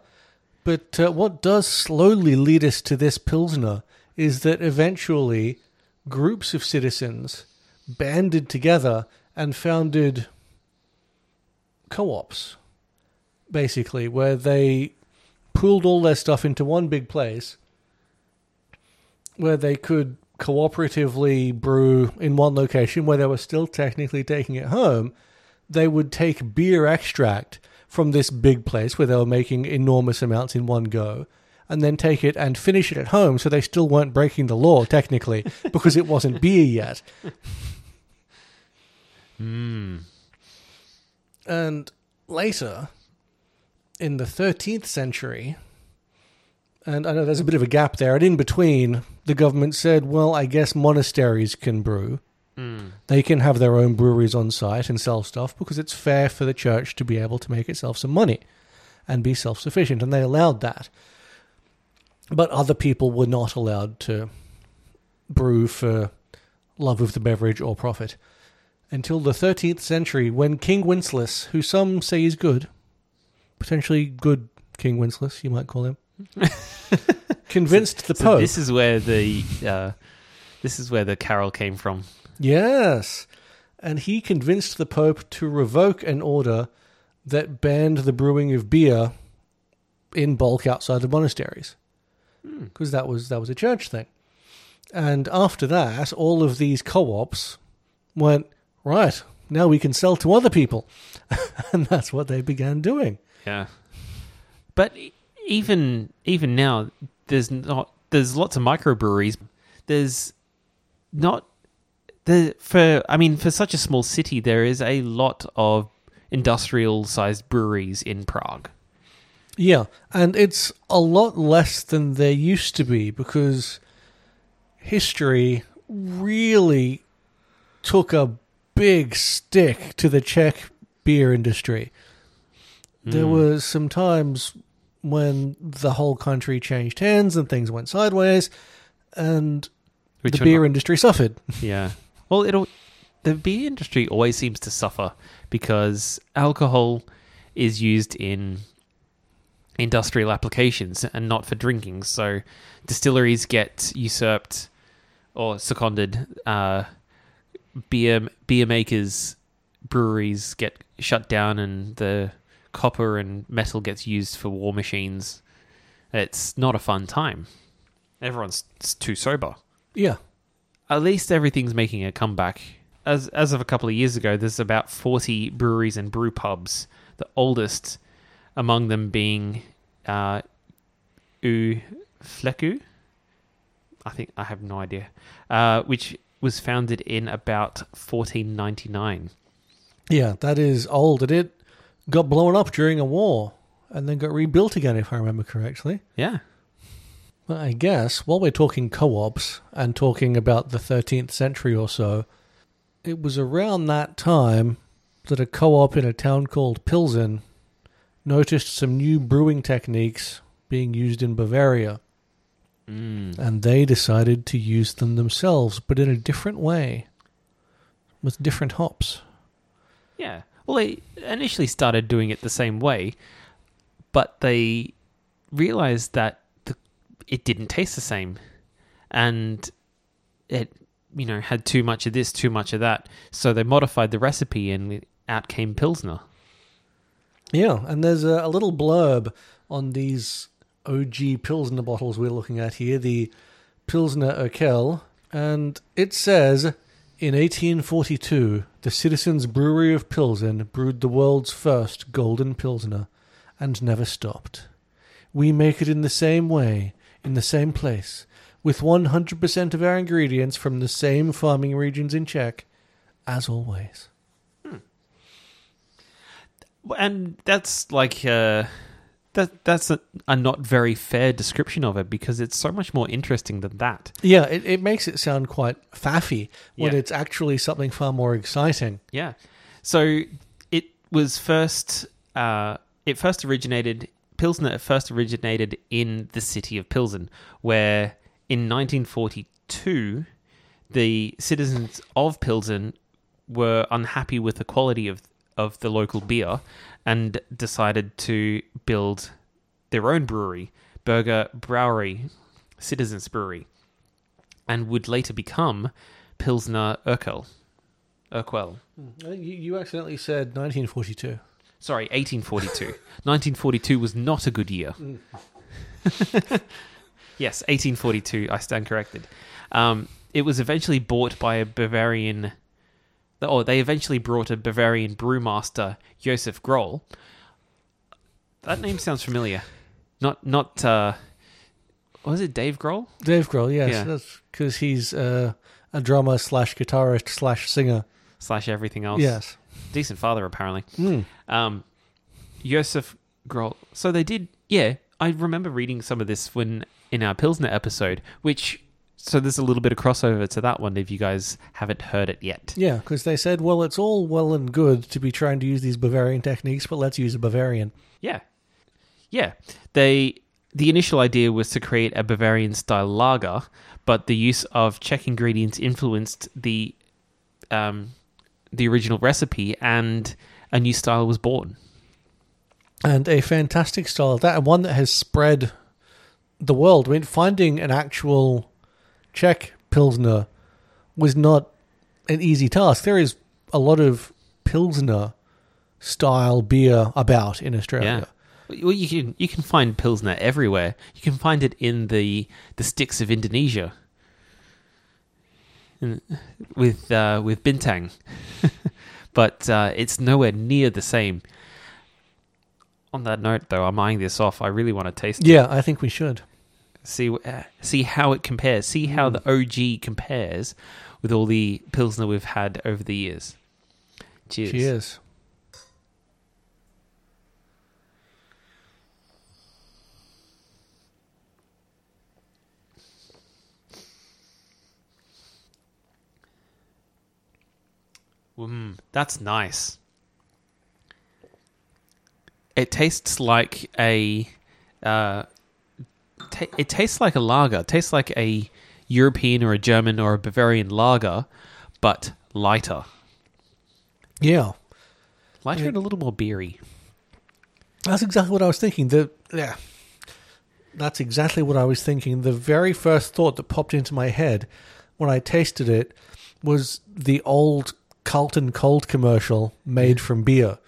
But 0.64 1.00
uh, 1.00 1.12
what 1.12 1.42
does 1.42 1.66
slowly 1.66 2.36
lead 2.36 2.64
us 2.64 2.82
to 2.84 2.96
this 2.96 3.18
Pilsner 3.18 3.84
is 4.16 4.42
that 4.42 4.62
eventually 4.62 5.58
groups 6.08 6.54
of 6.54 6.64
citizens 6.64 7.46
banded 7.88 8.50
together 8.50 9.08
and 9.36 9.56
founded 9.56 10.28
co 11.90 12.14
ops, 12.14 12.58
basically, 13.50 14.08
where 14.08 14.36
they 14.36 14.94
pooled 15.54 15.86
all 15.86 16.02
their 16.02 16.16
stuff 16.16 16.46
into 16.46 16.64
one 16.64 16.88
big 16.88 17.10
place 17.10 17.58
where 19.36 19.58
they 19.58 19.76
could 19.76 20.18
cooperatively 20.42 21.54
brew 21.54 22.12
in 22.20 22.36
one 22.36 22.56
location 22.56 23.06
where 23.06 23.18
they 23.18 23.26
were 23.26 23.38
still 23.38 23.68
technically 23.68 24.24
taking 24.24 24.56
it 24.56 24.66
home. 24.66 25.14
They 25.70 25.88
would 25.88 26.12
take 26.12 26.54
beer 26.54 26.86
extract 26.86 27.60
from 27.88 28.12
this 28.12 28.30
big 28.30 28.66
place 28.66 28.98
where 28.98 29.06
they 29.06 29.16
were 29.16 29.26
making 29.26 29.66
enormous 29.66 30.22
amounts 30.22 30.56
in 30.56 30.66
one 30.66 30.86
go 30.86 31.28
and 31.70 31.82
then 31.82 31.96
take 31.96 32.24
it 32.24 32.36
and 32.36 32.58
finish 32.58 32.92
it 32.92 32.98
at 32.98 33.10
home 33.10 33.38
so 33.38 33.48
they 33.48 33.62
still 33.62 33.88
weren't 33.88 34.14
breaking 34.14 34.48
the 34.48 34.56
law 34.56 34.84
technically 34.84 35.46
because 35.72 35.96
it 35.96 36.08
wasn't 36.08 36.42
beer 36.42 36.66
yet. 36.66 37.02
Hmm. 39.38 40.00
And 41.46 41.92
later, 42.28 42.90
in 44.00 44.18
the 44.18 44.26
13th 44.26 44.86
century, 44.86 45.56
and 46.86 47.06
I 47.06 47.12
know 47.12 47.26
there's 47.26 47.40
a 47.40 47.46
bit 47.46 47.56
of 47.56 47.62
a 47.62 47.68
gap 47.68 47.98
there, 47.98 48.16
and 48.16 48.24
in 48.24 48.38
between, 48.38 49.04
the 49.26 49.36
government 49.36 49.76
said, 49.76 50.06
well, 50.06 50.34
I 50.34 50.46
guess 50.46 50.76
monasteries 50.76 51.56
can 51.56 51.82
brew. 51.82 52.20
Mm. 52.58 52.92
They 53.08 53.24
can 53.24 53.40
have 53.40 53.60
their 53.60 53.76
own 53.78 53.94
breweries 53.94 54.36
on 54.36 54.52
site 54.52 54.90
and 54.90 55.00
sell 55.00 55.24
stuff 55.24 55.58
because 55.58 55.80
it's 55.80 55.94
fair 55.94 56.28
for 56.28 56.46
the 56.46 56.54
church 56.54 56.96
to 56.96 57.06
be 57.06 57.18
able 57.18 57.40
to 57.40 57.52
make 57.52 57.70
itself 57.70 57.98
some 57.98 58.12
money 58.12 58.40
and 59.08 59.24
be 59.24 59.34
self 59.34 59.60
sufficient, 59.60 60.02
and 60.02 60.12
they 60.12 60.22
allowed 60.22 60.62
that. 60.62 60.90
But 62.30 62.50
other 62.50 62.74
people 62.74 63.12
were 63.12 63.28
not 63.28 63.56
allowed 63.56 64.00
to 64.02 64.30
brew 65.30 65.68
for 65.68 66.12
love 66.78 67.02
of 67.02 67.14
the 67.14 67.20
beverage 67.20 67.62
or 67.62 67.76
profit 67.76 68.18
until 68.90 69.20
the 69.20 69.32
13th 69.32 69.80
century 69.80 70.30
when 70.30 70.58
King 70.58 70.86
Wenceslas, 70.86 71.46
who 71.46 71.62
some 71.62 72.02
say 72.02 72.24
is 72.24 72.36
good, 72.36 72.68
potentially 73.60 74.06
good 74.06 74.50
King 74.78 74.98
Wenceslas, 74.98 75.44
you 75.44 75.50
might 75.50 75.68
call 75.68 75.86
him, 75.86 75.98
convinced 77.50 78.08
the 78.08 78.16
So 78.16 78.24
Pope. 78.24 78.40
this 78.40 78.58
is 78.58 78.72
where 78.72 79.00
the 79.00 79.44
uh, 79.66 79.92
this 80.62 80.80
is 80.80 80.90
where 80.92 81.06
the 81.06 81.16
carol 81.16 81.52
came 81.52 81.76
from. 81.76 82.04
Yes. 82.40 83.28
And 83.80 84.00
he 84.00 84.22
convinced 84.22 84.78
the 84.78 84.86
Pope 84.86 85.30
to 85.32 85.50
revoke 85.50 86.04
an 86.04 86.22
order 86.22 86.70
that 87.26 87.62
banned 87.62 88.00
the 88.00 88.14
brewing 88.14 88.54
of 88.54 88.70
beer 88.70 89.12
in 90.16 90.36
bulk 90.36 90.68
outside 90.68 91.02
the 91.02 91.08
monasteries. 91.08 91.76
Because 92.44 92.92
that 92.92 93.08
was 93.08 93.30
that 93.30 93.40
was 93.40 93.50
a 93.50 93.56
church 93.56 93.90
thing. 93.90 94.08
And 94.94 95.30
after 95.32 95.68
that, 95.68 96.12
all 96.14 96.44
of 96.44 96.58
these 96.58 96.82
co-ops 96.82 97.58
went, 98.16 98.46
right, 98.84 99.24
now 99.50 99.68
we 99.68 99.80
can 99.80 99.94
sell 99.94 100.16
to 100.18 100.34
other 100.34 100.50
people. 100.50 100.86
and 101.72 101.86
that's 101.86 102.12
what 102.12 102.28
they 102.28 102.42
began 102.42 102.82
doing. 102.82 103.20
Yeah, 103.46 103.68
but 104.76 104.94
even 105.48 106.12
even 106.26 106.56
now, 106.56 106.92
there's 107.28 107.50
not 107.52 107.92
there's 108.10 108.36
lots 108.36 108.56
of 108.56 108.64
microbreweries. 108.64 109.38
There's 109.88 110.34
not 111.14 111.46
the 112.26 112.56
for 112.60 113.04
I 113.10 113.18
mean 113.18 113.38
for 113.38 113.52
such 113.52 113.74
a 113.74 113.78
small 113.78 114.04
city, 114.04 114.40
there 114.40 114.64
is 114.64 114.82
a 114.82 115.02
lot 115.02 115.46
of 115.56 115.90
industrial 116.30 117.04
sized 117.06 117.50
breweries 117.50 118.02
in 118.02 118.24
Prague. 118.26 118.70
Yeah, 119.58 119.86
and 120.14 120.36
it's 120.36 120.72
a 120.90 121.00
lot 121.00 121.38
less 121.38 121.84
than 121.84 122.14
there 122.14 122.32
used 122.32 122.76
to 122.78 122.84
be 122.86 123.12
because 123.12 123.80
history 124.78 125.64
really 125.90 127.04
took 127.84 128.14
a 128.14 128.36
big 128.76 129.14
stick 129.16 129.94
to 129.98 130.08
the 130.08 130.22
Czech 130.22 130.72
beer 131.04 131.34
industry. 131.34 131.92
There 133.04 133.26
Mm. 133.26 133.32
was 133.32 133.66
some 133.66 133.90
times 133.90 134.54
when 135.02 135.56
the 135.60 135.92
whole 135.92 136.16
country 136.16 136.60
changed 136.60 137.00
hands 137.00 137.36
and 137.36 137.50
things 137.50 137.72
went 137.72 137.90
sideways, 137.90 138.50
and 139.16 139.68
Which 140.22 140.38
the 140.38 140.44
beer 140.44 140.60
not- 140.60 140.66
industry 140.68 140.98
suffered. 140.98 141.36
Yeah. 141.62 141.92
Well, 142.30 142.44
it'll 142.44 142.68
the 143.24 143.36
beer 143.36 143.68
industry 143.68 144.08
always 144.08 144.36
seems 144.38 144.60
to 144.62 144.72
suffer 144.72 145.12
because 145.50 146.20
alcohol 146.36 147.04
is 147.56 147.82
used 147.82 148.16
in 148.16 148.60
industrial 149.78 150.32
applications 150.32 151.04
and 151.06 151.28
not 151.30 151.46
for 151.46 151.56
drinking. 151.56 152.04
So 152.04 152.42
distilleries 152.86 153.46
get 153.46 153.92
usurped 153.96 154.70
or 155.36 155.60
seconded. 155.60 156.26
Uh, 156.46 156.86
beer 157.90 158.28
beer 158.48 158.66
makers, 158.66 159.36
breweries 159.88 160.54
get 160.56 160.84
shut 161.00 161.30
down, 161.30 161.60
and 161.60 161.96
the 161.98 162.32
copper 162.72 163.18
and 163.18 163.46
metal 163.50 163.82
gets 163.82 164.08
used 164.08 164.38
for 164.38 164.50
war 164.50 164.74
machines. 164.74 165.42
It's 166.14 166.58
not 166.58 166.76
a 166.76 166.80
fun 166.80 167.08
time. 167.08 167.48
Everyone's 168.22 168.64
too 169.00 169.16
sober 169.16 169.56
Yeah, 169.96 170.18
at 170.90 171.02
least 171.02 171.32
everything's 171.32 171.74
making 171.74 172.06
a 172.06 172.12
comeback. 172.12 172.62
As 173.06 173.28
as 173.30 173.52
of 173.54 173.62
a 173.62 173.66
couple 173.66 173.90
of 173.90 173.96
years 173.96 174.16
ago, 174.16 174.38
there's 174.38 174.60
about 174.60 174.90
forty 174.90 175.50
breweries 175.50 175.98
and 175.98 176.12
brew 176.12 176.32
pubs. 176.32 176.88
The 177.18 177.28
oldest 177.36 177.98
among 178.56 178.90
them 178.90 179.10
being 179.10 179.64
uh, 180.06 180.42
U 181.42 181.82
Fleku. 182.24 182.82
I 184.06 184.10
think 184.10 184.32
I 184.38 184.44
have 184.44 184.62
no 184.62 184.80
idea. 184.80 185.08
Uh, 185.50 185.84
which 185.84 186.18
was 186.42 186.60
founded 186.60 187.02
in 187.02 187.28
about 187.28 187.80
1499. 187.92 189.30
yeah, 190.10 190.34
that 190.40 190.58
is 190.58 190.88
old, 190.88 191.22
and 191.22 191.32
it 191.32 191.61
got 192.12 192.30
blown 192.30 192.56
up 192.56 192.72
during 192.72 193.00
a 193.00 193.06
war 193.06 193.54
and 193.90 194.08
then 194.08 194.18
got 194.20 194.32
rebuilt 194.32 194.76
again, 194.76 194.96
if 194.98 195.12
I 195.12 195.18
remember 195.18 195.44
correctly. 195.44 196.02
Yeah. 196.16 196.40
Well, 197.48 197.58
I 197.58 197.72
guess 197.74 198.26
while 198.28 198.40
we're 198.40 198.52
talking 198.52 198.90
co 198.90 199.18
ops 199.18 199.62
and 199.74 199.96
talking 199.96 200.38
about 200.38 200.70
the 200.70 200.78
13th 200.78 201.32
century 201.32 201.74
or 201.76 201.90
so, 201.90 202.26
it 203.04 203.22
was 203.22 203.38
around 203.38 203.86
that 203.88 204.16
time 204.16 204.78
that 205.28 205.40
a 205.40 205.46
co 205.46 205.74
op 205.76 205.98
in 205.98 206.06
a 206.06 206.14
town 206.14 206.48
called 206.48 206.86
Pilsen 206.86 207.42
noticed 208.24 208.74
some 208.74 208.98
new 208.98 209.20
brewing 209.20 209.62
techniques 209.64 210.42
being 210.70 210.94
used 210.94 211.24
in 211.24 211.36
Bavaria, 211.36 212.00
Mm. 212.88 213.38
and 213.38 213.62
they 213.62 213.86
decided 213.86 214.46
to 214.48 214.58
use 214.58 214.94
them 214.96 215.16
themselves, 215.16 215.80
but 215.80 216.00
in 216.00 216.10
a 216.10 216.16
different 216.16 216.58
way, 216.60 217.08
with 218.24 218.42
different 218.42 218.74
hops. 218.74 219.22
Yeah. 220.18 220.42
Well, 220.72 220.86
they 220.86 221.00
initially 221.30 221.68
started 221.68 222.08
doing 222.08 222.30
it 222.30 222.40
the 222.40 222.50
same 222.50 222.80
way, 222.80 223.16
but 224.14 224.40
they 224.40 224.94
realized 225.52 226.14
that 226.14 226.40
the, 226.64 226.78
it 227.28 227.44
didn't 227.44 227.68
taste 227.68 227.96
the 227.96 228.02
same, 228.02 228.40
and 229.10 229.70
it 230.48 230.72
you 231.14 231.26
know 231.26 231.42
had 231.42 231.66
too 231.66 231.84
much 231.84 232.06
of 232.06 232.14
this, 232.14 232.32
too 232.32 232.50
much 232.50 232.72
of 232.72 232.80
that. 232.80 233.10
So 233.32 233.52
they 233.52 233.64
modified 233.64 234.12
the 234.12 234.20
recipe, 234.20 234.72
and 234.72 235.06
out 235.28 235.50
came 235.50 235.76
pilsner. 235.76 236.22
Yeah, 237.52 237.86
and 237.86 238.02
there's 238.02 238.24
a, 238.24 238.46
a 238.46 238.48
little 238.48 238.72
blurb 238.72 239.34
on 239.70 239.92
these 239.92 240.48
OG 240.86 241.44
Pilsner 241.44 241.82
bottles 241.82 242.18
we're 242.18 242.30
looking 242.30 242.60
at 242.60 242.76
here, 242.76 242.98
the 242.98 243.30
Pilsner 243.88 244.32
Urquell, 244.32 245.02
and 245.34 245.82
it 245.98 246.14
says 246.14 246.64
in 247.20 247.36
1842, 247.36 248.64
the 248.82 248.92
Citizens 248.92 249.46
Brewery 249.46 249.94
of 249.94 250.10
Pilsen 250.10 250.64
brewed 250.74 251.02
the 251.02 251.08
world's 251.08 251.52
first 251.52 252.12
golden 252.12 252.56
Pilsner 252.56 253.08
and 253.60 253.82
never 253.82 254.06
stopped. 254.06 254.68
We 255.34 255.52
make 255.52 255.82
it 255.82 255.88
in 255.88 256.02
the 256.02 256.10
same 256.10 256.50
way, 256.50 256.94
in 257.24 257.36
the 257.36 257.44
same 257.44 257.74
place, 257.74 258.26
with 258.64 258.80
100% 258.80 259.74
of 259.74 259.84
our 259.84 259.98
ingredients 259.98 260.56
from 260.56 260.80
the 260.80 260.88
same 260.88 261.32
farming 261.32 261.76
regions 261.76 262.14
in 262.14 262.26
Czech, 262.26 262.66
as 263.28 263.48
always. 263.48 264.10
And 266.98 267.38
that's 267.46 267.92
like 267.92 268.26
uh, 268.26 268.64
that. 269.34 269.64
That's 269.66 269.90
a, 269.90 270.00
a 270.28 270.36
not 270.36 270.60
very 270.60 270.96
fair 270.96 271.32
description 271.34 271.84
of 271.86 271.98
it 271.98 272.10
because 272.10 272.40
it's 272.40 272.58
so 272.58 272.72
much 272.72 272.94
more 272.94 273.10
interesting 273.10 273.62
than 273.62 273.78
that. 273.78 274.12
Yeah, 274.22 274.44
it, 274.46 274.66
it 274.66 274.82
makes 274.82 275.08
it 275.08 275.20
sound 275.20 275.48
quite 275.48 275.78
faffy 275.92 276.50
when 276.76 276.94
Yeah. 276.94 277.00
it's 277.00 277.12
actually 277.12 277.58
something 277.58 277.90
far 277.92 278.12
more 278.14 278.36
exciting. 278.36 279.00
Yeah. 279.12 279.34
So 279.82 280.22
it 280.72 280.86
was 281.12 281.38
first. 281.38 282.06
Uh, 282.36 282.78
it 283.06 283.18
first 283.18 283.44
originated. 283.46 284.08
Pilsner 284.38 284.78
first 284.80 285.12
originated 285.12 285.78
in 285.92 286.28
the 286.32 286.42
city 286.42 286.78
of 286.80 286.90
Pilsen, 286.90 287.30
where 287.62 288.16
in 288.50 288.68
1942 288.68 290.26
the 290.90 291.36
citizens 291.40 292.02
of 292.16 292.40
Pilsen 292.40 292.94
were 293.48 293.86
unhappy 293.92 294.40
with 294.40 294.56
the 294.56 294.64
quality 294.66 295.08
of 295.08 295.22
of 295.58 295.80
the 295.80 295.90
local 295.90 296.22
beer 296.22 296.62
and 297.06 297.40
decided 297.56 298.18
to 298.18 298.62
build 298.86 299.32
their 299.90 300.12
own 300.12 300.26
brewery, 300.26 300.72
Burger 301.06 301.50
Brewery, 301.54 302.26
Citizens 302.80 303.28
Brewery, 303.28 303.68
and 304.68 304.88
would 304.88 305.08
later 305.08 305.34
become 305.34 305.92
Pilsner 306.38 306.98
Urquell. 307.06 307.48
Urquell. 308.32 308.78
I 309.24 309.28
think 309.28 309.44
you, 309.44 309.56
you 309.56 309.78
accidentally 309.78 310.18
said 310.18 310.56
1942. 310.56 311.40
Sorry, 311.80 312.06
1842. 312.06 312.86
1942 313.24 314.00
was 314.00 314.16
not 314.16 314.48
a 314.48 314.52
good 314.52 314.72
year. 314.72 314.94
Mm. 315.00 315.20
yes, 317.38 317.62
1842. 317.68 318.48
I 318.52 318.58
stand 318.60 318.86
corrected. 318.86 319.28
Um, 319.72 320.08
it 320.34 320.44
was 320.44 320.60
eventually 320.60 321.00
bought 321.00 321.38
by 321.40 321.56
a 321.56 321.66
Bavarian. 321.66 322.54
Oh, 323.42 323.64
they 323.64 323.80
eventually 323.80 324.18
brought 324.20 324.52
a 324.52 324.58
Bavarian 324.58 325.16
brewmaster, 325.16 325.98
Josef 326.20 326.62
Groll. 326.62 327.04
That 328.64 328.80
name 328.80 329.00
sounds 329.00 329.24
familiar. 329.24 329.64
Not 330.20 330.46
not. 330.46 330.84
Uh, 330.86 331.14
was 332.24 332.40
it 332.42 332.54
Dave 332.54 332.78
Grohl 332.78 333.08
Dave 333.24 333.50
Grohl, 333.50 333.74
yes, 333.74 333.90
Yeah. 333.90 334.04
that's 334.04 334.42
because 334.52 334.78
he's 334.78 335.12
uh, 335.14 335.54
a 335.92 336.02
drummer 336.02 336.38
slash 336.38 336.76
guitarist 336.76 337.30
slash 337.30 337.68
singer. 337.70 338.06
slash 338.38 338.68
everything 338.70 339.06
else? 339.06 339.20
Yes. 339.22 339.58
decent 339.94 340.20
father 340.20 340.46
apparently. 340.46 340.84
Mm. 340.98 341.26
Um, 341.48 341.84
Josef 342.64 343.18
Groll. 343.48 343.76
So 343.94 344.12
they 344.12 344.24
did. 344.24 344.48
Yeah, 344.70 344.96
I 345.20 345.30
remember 345.30 345.70
reading 345.72 346.02
some 346.04 346.22
of 346.22 346.28
this 346.28 346.54
when 346.54 346.86
in 347.12 347.24
our 347.24 347.34
Pilsner 347.34 347.70
episode, 347.70 348.22
which. 348.44 348.84
So 349.24 349.40
there's 349.40 349.60
a 349.60 349.64
little 349.64 349.82
bit 349.82 349.92
of 349.92 349.98
crossover 349.98 350.48
to 350.48 350.62
that 350.62 350.80
one 350.80 350.98
if 350.98 351.12
you 351.12 351.18
guys 351.18 351.58
haven't 351.74 352.02
heard 352.02 352.30
it 352.30 352.40
yet. 352.42 352.74
Yeah, 352.76 352.98
because 352.98 353.24
they 353.24 353.38
said, 353.38 353.62
well, 353.62 353.84
it's 353.84 354.00
all 354.00 354.26
well 354.26 354.54
and 354.54 354.72
good 354.72 355.04
to 355.12 355.20
be 355.20 355.32
trying 355.32 355.60
to 355.60 355.68
use 355.68 355.82
these 355.82 355.98
Bavarian 355.98 356.42
techniques, 356.42 356.88
but 356.88 356.96
let's 356.96 357.20
use 357.20 357.36
a 357.36 357.40
Bavarian. 357.40 357.92
Yeah. 358.20 358.40
Yeah. 359.30 359.54
They 359.94 360.36
the 360.74 360.90
initial 360.90 361.20
idea 361.20 361.52
was 361.52 361.70
to 361.72 361.80
create 361.80 362.14
a 362.16 362.24
Bavarian 362.24 362.74
style 362.74 363.08
lager, 363.08 363.62
but 364.06 364.28
the 364.28 364.36
use 364.36 364.64
of 364.66 365.00
Czech 365.00 365.28
ingredients 365.28 365.80
influenced 365.80 366.50
the 366.56 366.96
um, 367.70 368.12
the 368.74 368.88
original 368.88 369.20
recipe 369.20 369.76
and 369.82 370.36
a 370.72 370.80
new 370.80 370.94
style 370.94 371.28
was 371.28 371.38
born. 371.38 371.78
And 373.04 373.28
a 373.28 373.42
fantastic 373.42 374.08
style 374.08 374.38
that, 374.38 374.58
and 374.58 374.66
one 374.66 374.84
that 374.84 374.94
has 374.94 375.12
spread 375.12 375.72
the 376.60 376.74
world. 376.74 377.08
I 377.08 377.12
mean, 377.12 377.24
finding 377.24 377.80
an 377.80 377.92
actual 377.92 378.71
Czech 379.34 379.74
Pilsner 379.90 380.48
was 381.16 381.36
not 381.36 381.70
an 382.30 382.42
easy 382.42 382.70
task. 382.70 383.04
There 383.04 383.18
is 383.18 383.36
a 383.74 383.80
lot 383.80 384.00
of 384.00 384.32
Pilsner 384.64 385.34
style 386.00 386.62
beer 386.62 387.12
about 387.16 387.62
in 387.62 387.76
Australia. 387.76 388.28
Well, 388.70 388.94
you 388.94 389.08
can 389.08 389.36
you 389.38 389.48
can 389.50 389.64
find 389.64 389.98
pilsner 389.98 390.38
everywhere. 390.40 390.96
You 391.14 391.22
can 391.22 391.34
find 391.34 391.62
it 391.62 391.76
in 391.78 392.08
the 392.08 392.48
the 392.78 392.84
sticks 392.84 393.20
of 393.20 393.30
Indonesia, 393.30 393.92
In- 396.00 396.22
with 396.76 397.12
uh, 397.12 397.42
with 397.44 397.64
bintang, 397.64 398.12
but 399.34 399.70
uh, 399.70 399.92
it's 399.96 400.20
nowhere 400.22 400.54
near 400.54 400.90
the 400.90 401.02
same. 401.02 401.42
On 403.14 403.24
that 403.26 403.42
note, 403.42 403.68
though, 403.68 403.84
I'm 403.84 404.00
eyeing 404.00 404.20
this 404.20 404.40
off. 404.40 404.62
I 404.62 404.68
really 404.68 404.94
want 404.94 405.08
to 405.08 405.12
taste 405.12 405.42
it. 405.42 405.48
Yeah, 405.48 405.68
I 405.70 405.82
think 405.82 406.02
we 406.02 406.08
should. 406.08 406.42
See 407.04 407.30
uh, 407.30 407.64
see 407.82 408.04
how 408.04 408.32
it 408.32 408.44
compares. 408.44 408.86
See 408.86 409.08
how 409.08 409.30
the 409.30 409.42
OG 409.50 410.02
compares 410.02 410.76
with 411.22 411.32
all 411.32 411.46
the 411.46 411.82
pilsner 411.92 412.28
we've 412.28 412.44
had 412.44 412.82
over 412.86 413.04
the 413.04 413.16
years. 413.16 413.56
Cheers. 414.50 414.72
Cheers. 414.72 415.20
Mm, 428.58 428.98
that's 429.12 429.42
nice. 429.42 429.98
It 432.76 432.92
tastes 432.92 433.40
like 433.40 433.90
a. 433.98 434.48
Uh, 435.02 435.44
ta 436.70 436.76
it 436.78 436.90
tastes 436.90 437.20
like 437.22 437.36
a 437.36 437.40
lager. 437.40 437.80
It 437.80 437.88
tastes 437.88 438.14
like 438.14 438.32
a 438.38 438.70
European 439.08 439.64
or 439.64 439.74
a 439.74 439.78
German 439.80 440.20
or 440.20 440.34
a 440.34 440.40
Bavarian 440.40 440.90
lager, 440.90 441.46
but 442.02 442.34
lighter. 442.54 443.04
Yeah. 444.40 444.72
Lighter 445.64 445.84
Yeah. 445.84 445.88
and 445.90 445.98
a 445.98 446.00
little 446.00 446.20
more 446.20 446.32
beery. 446.32 446.80
That's 448.04 448.22
exactly 448.24 448.52
what 448.52 448.62
I 448.64 448.68
was 448.68 448.80
thinking. 448.80 449.10
The 449.10 449.30
yeah, 449.54 449.76
that's 450.96 451.20
exactly 451.20 451.62
what 451.62 451.78
I 451.78 451.84
was 451.84 452.02
thinking. 452.02 452.42
The 452.42 452.52
very 452.52 452.94
first 452.94 453.34
thought 453.36 453.58
that 453.58 453.64
popped 453.68 453.94
into 453.94 454.14
my 454.16 454.30
head 454.30 454.68
when 455.18 455.30
I 455.30 455.38
tasted 455.40 455.88
it 455.88 456.14
was 456.64 457.02
the 457.08 457.42
old 457.44 457.94
Carlton 458.24 458.72
Cold 458.72 459.08
commercial 459.08 459.74
made 459.86 460.20
from 460.20 460.42
beer, 460.44 460.80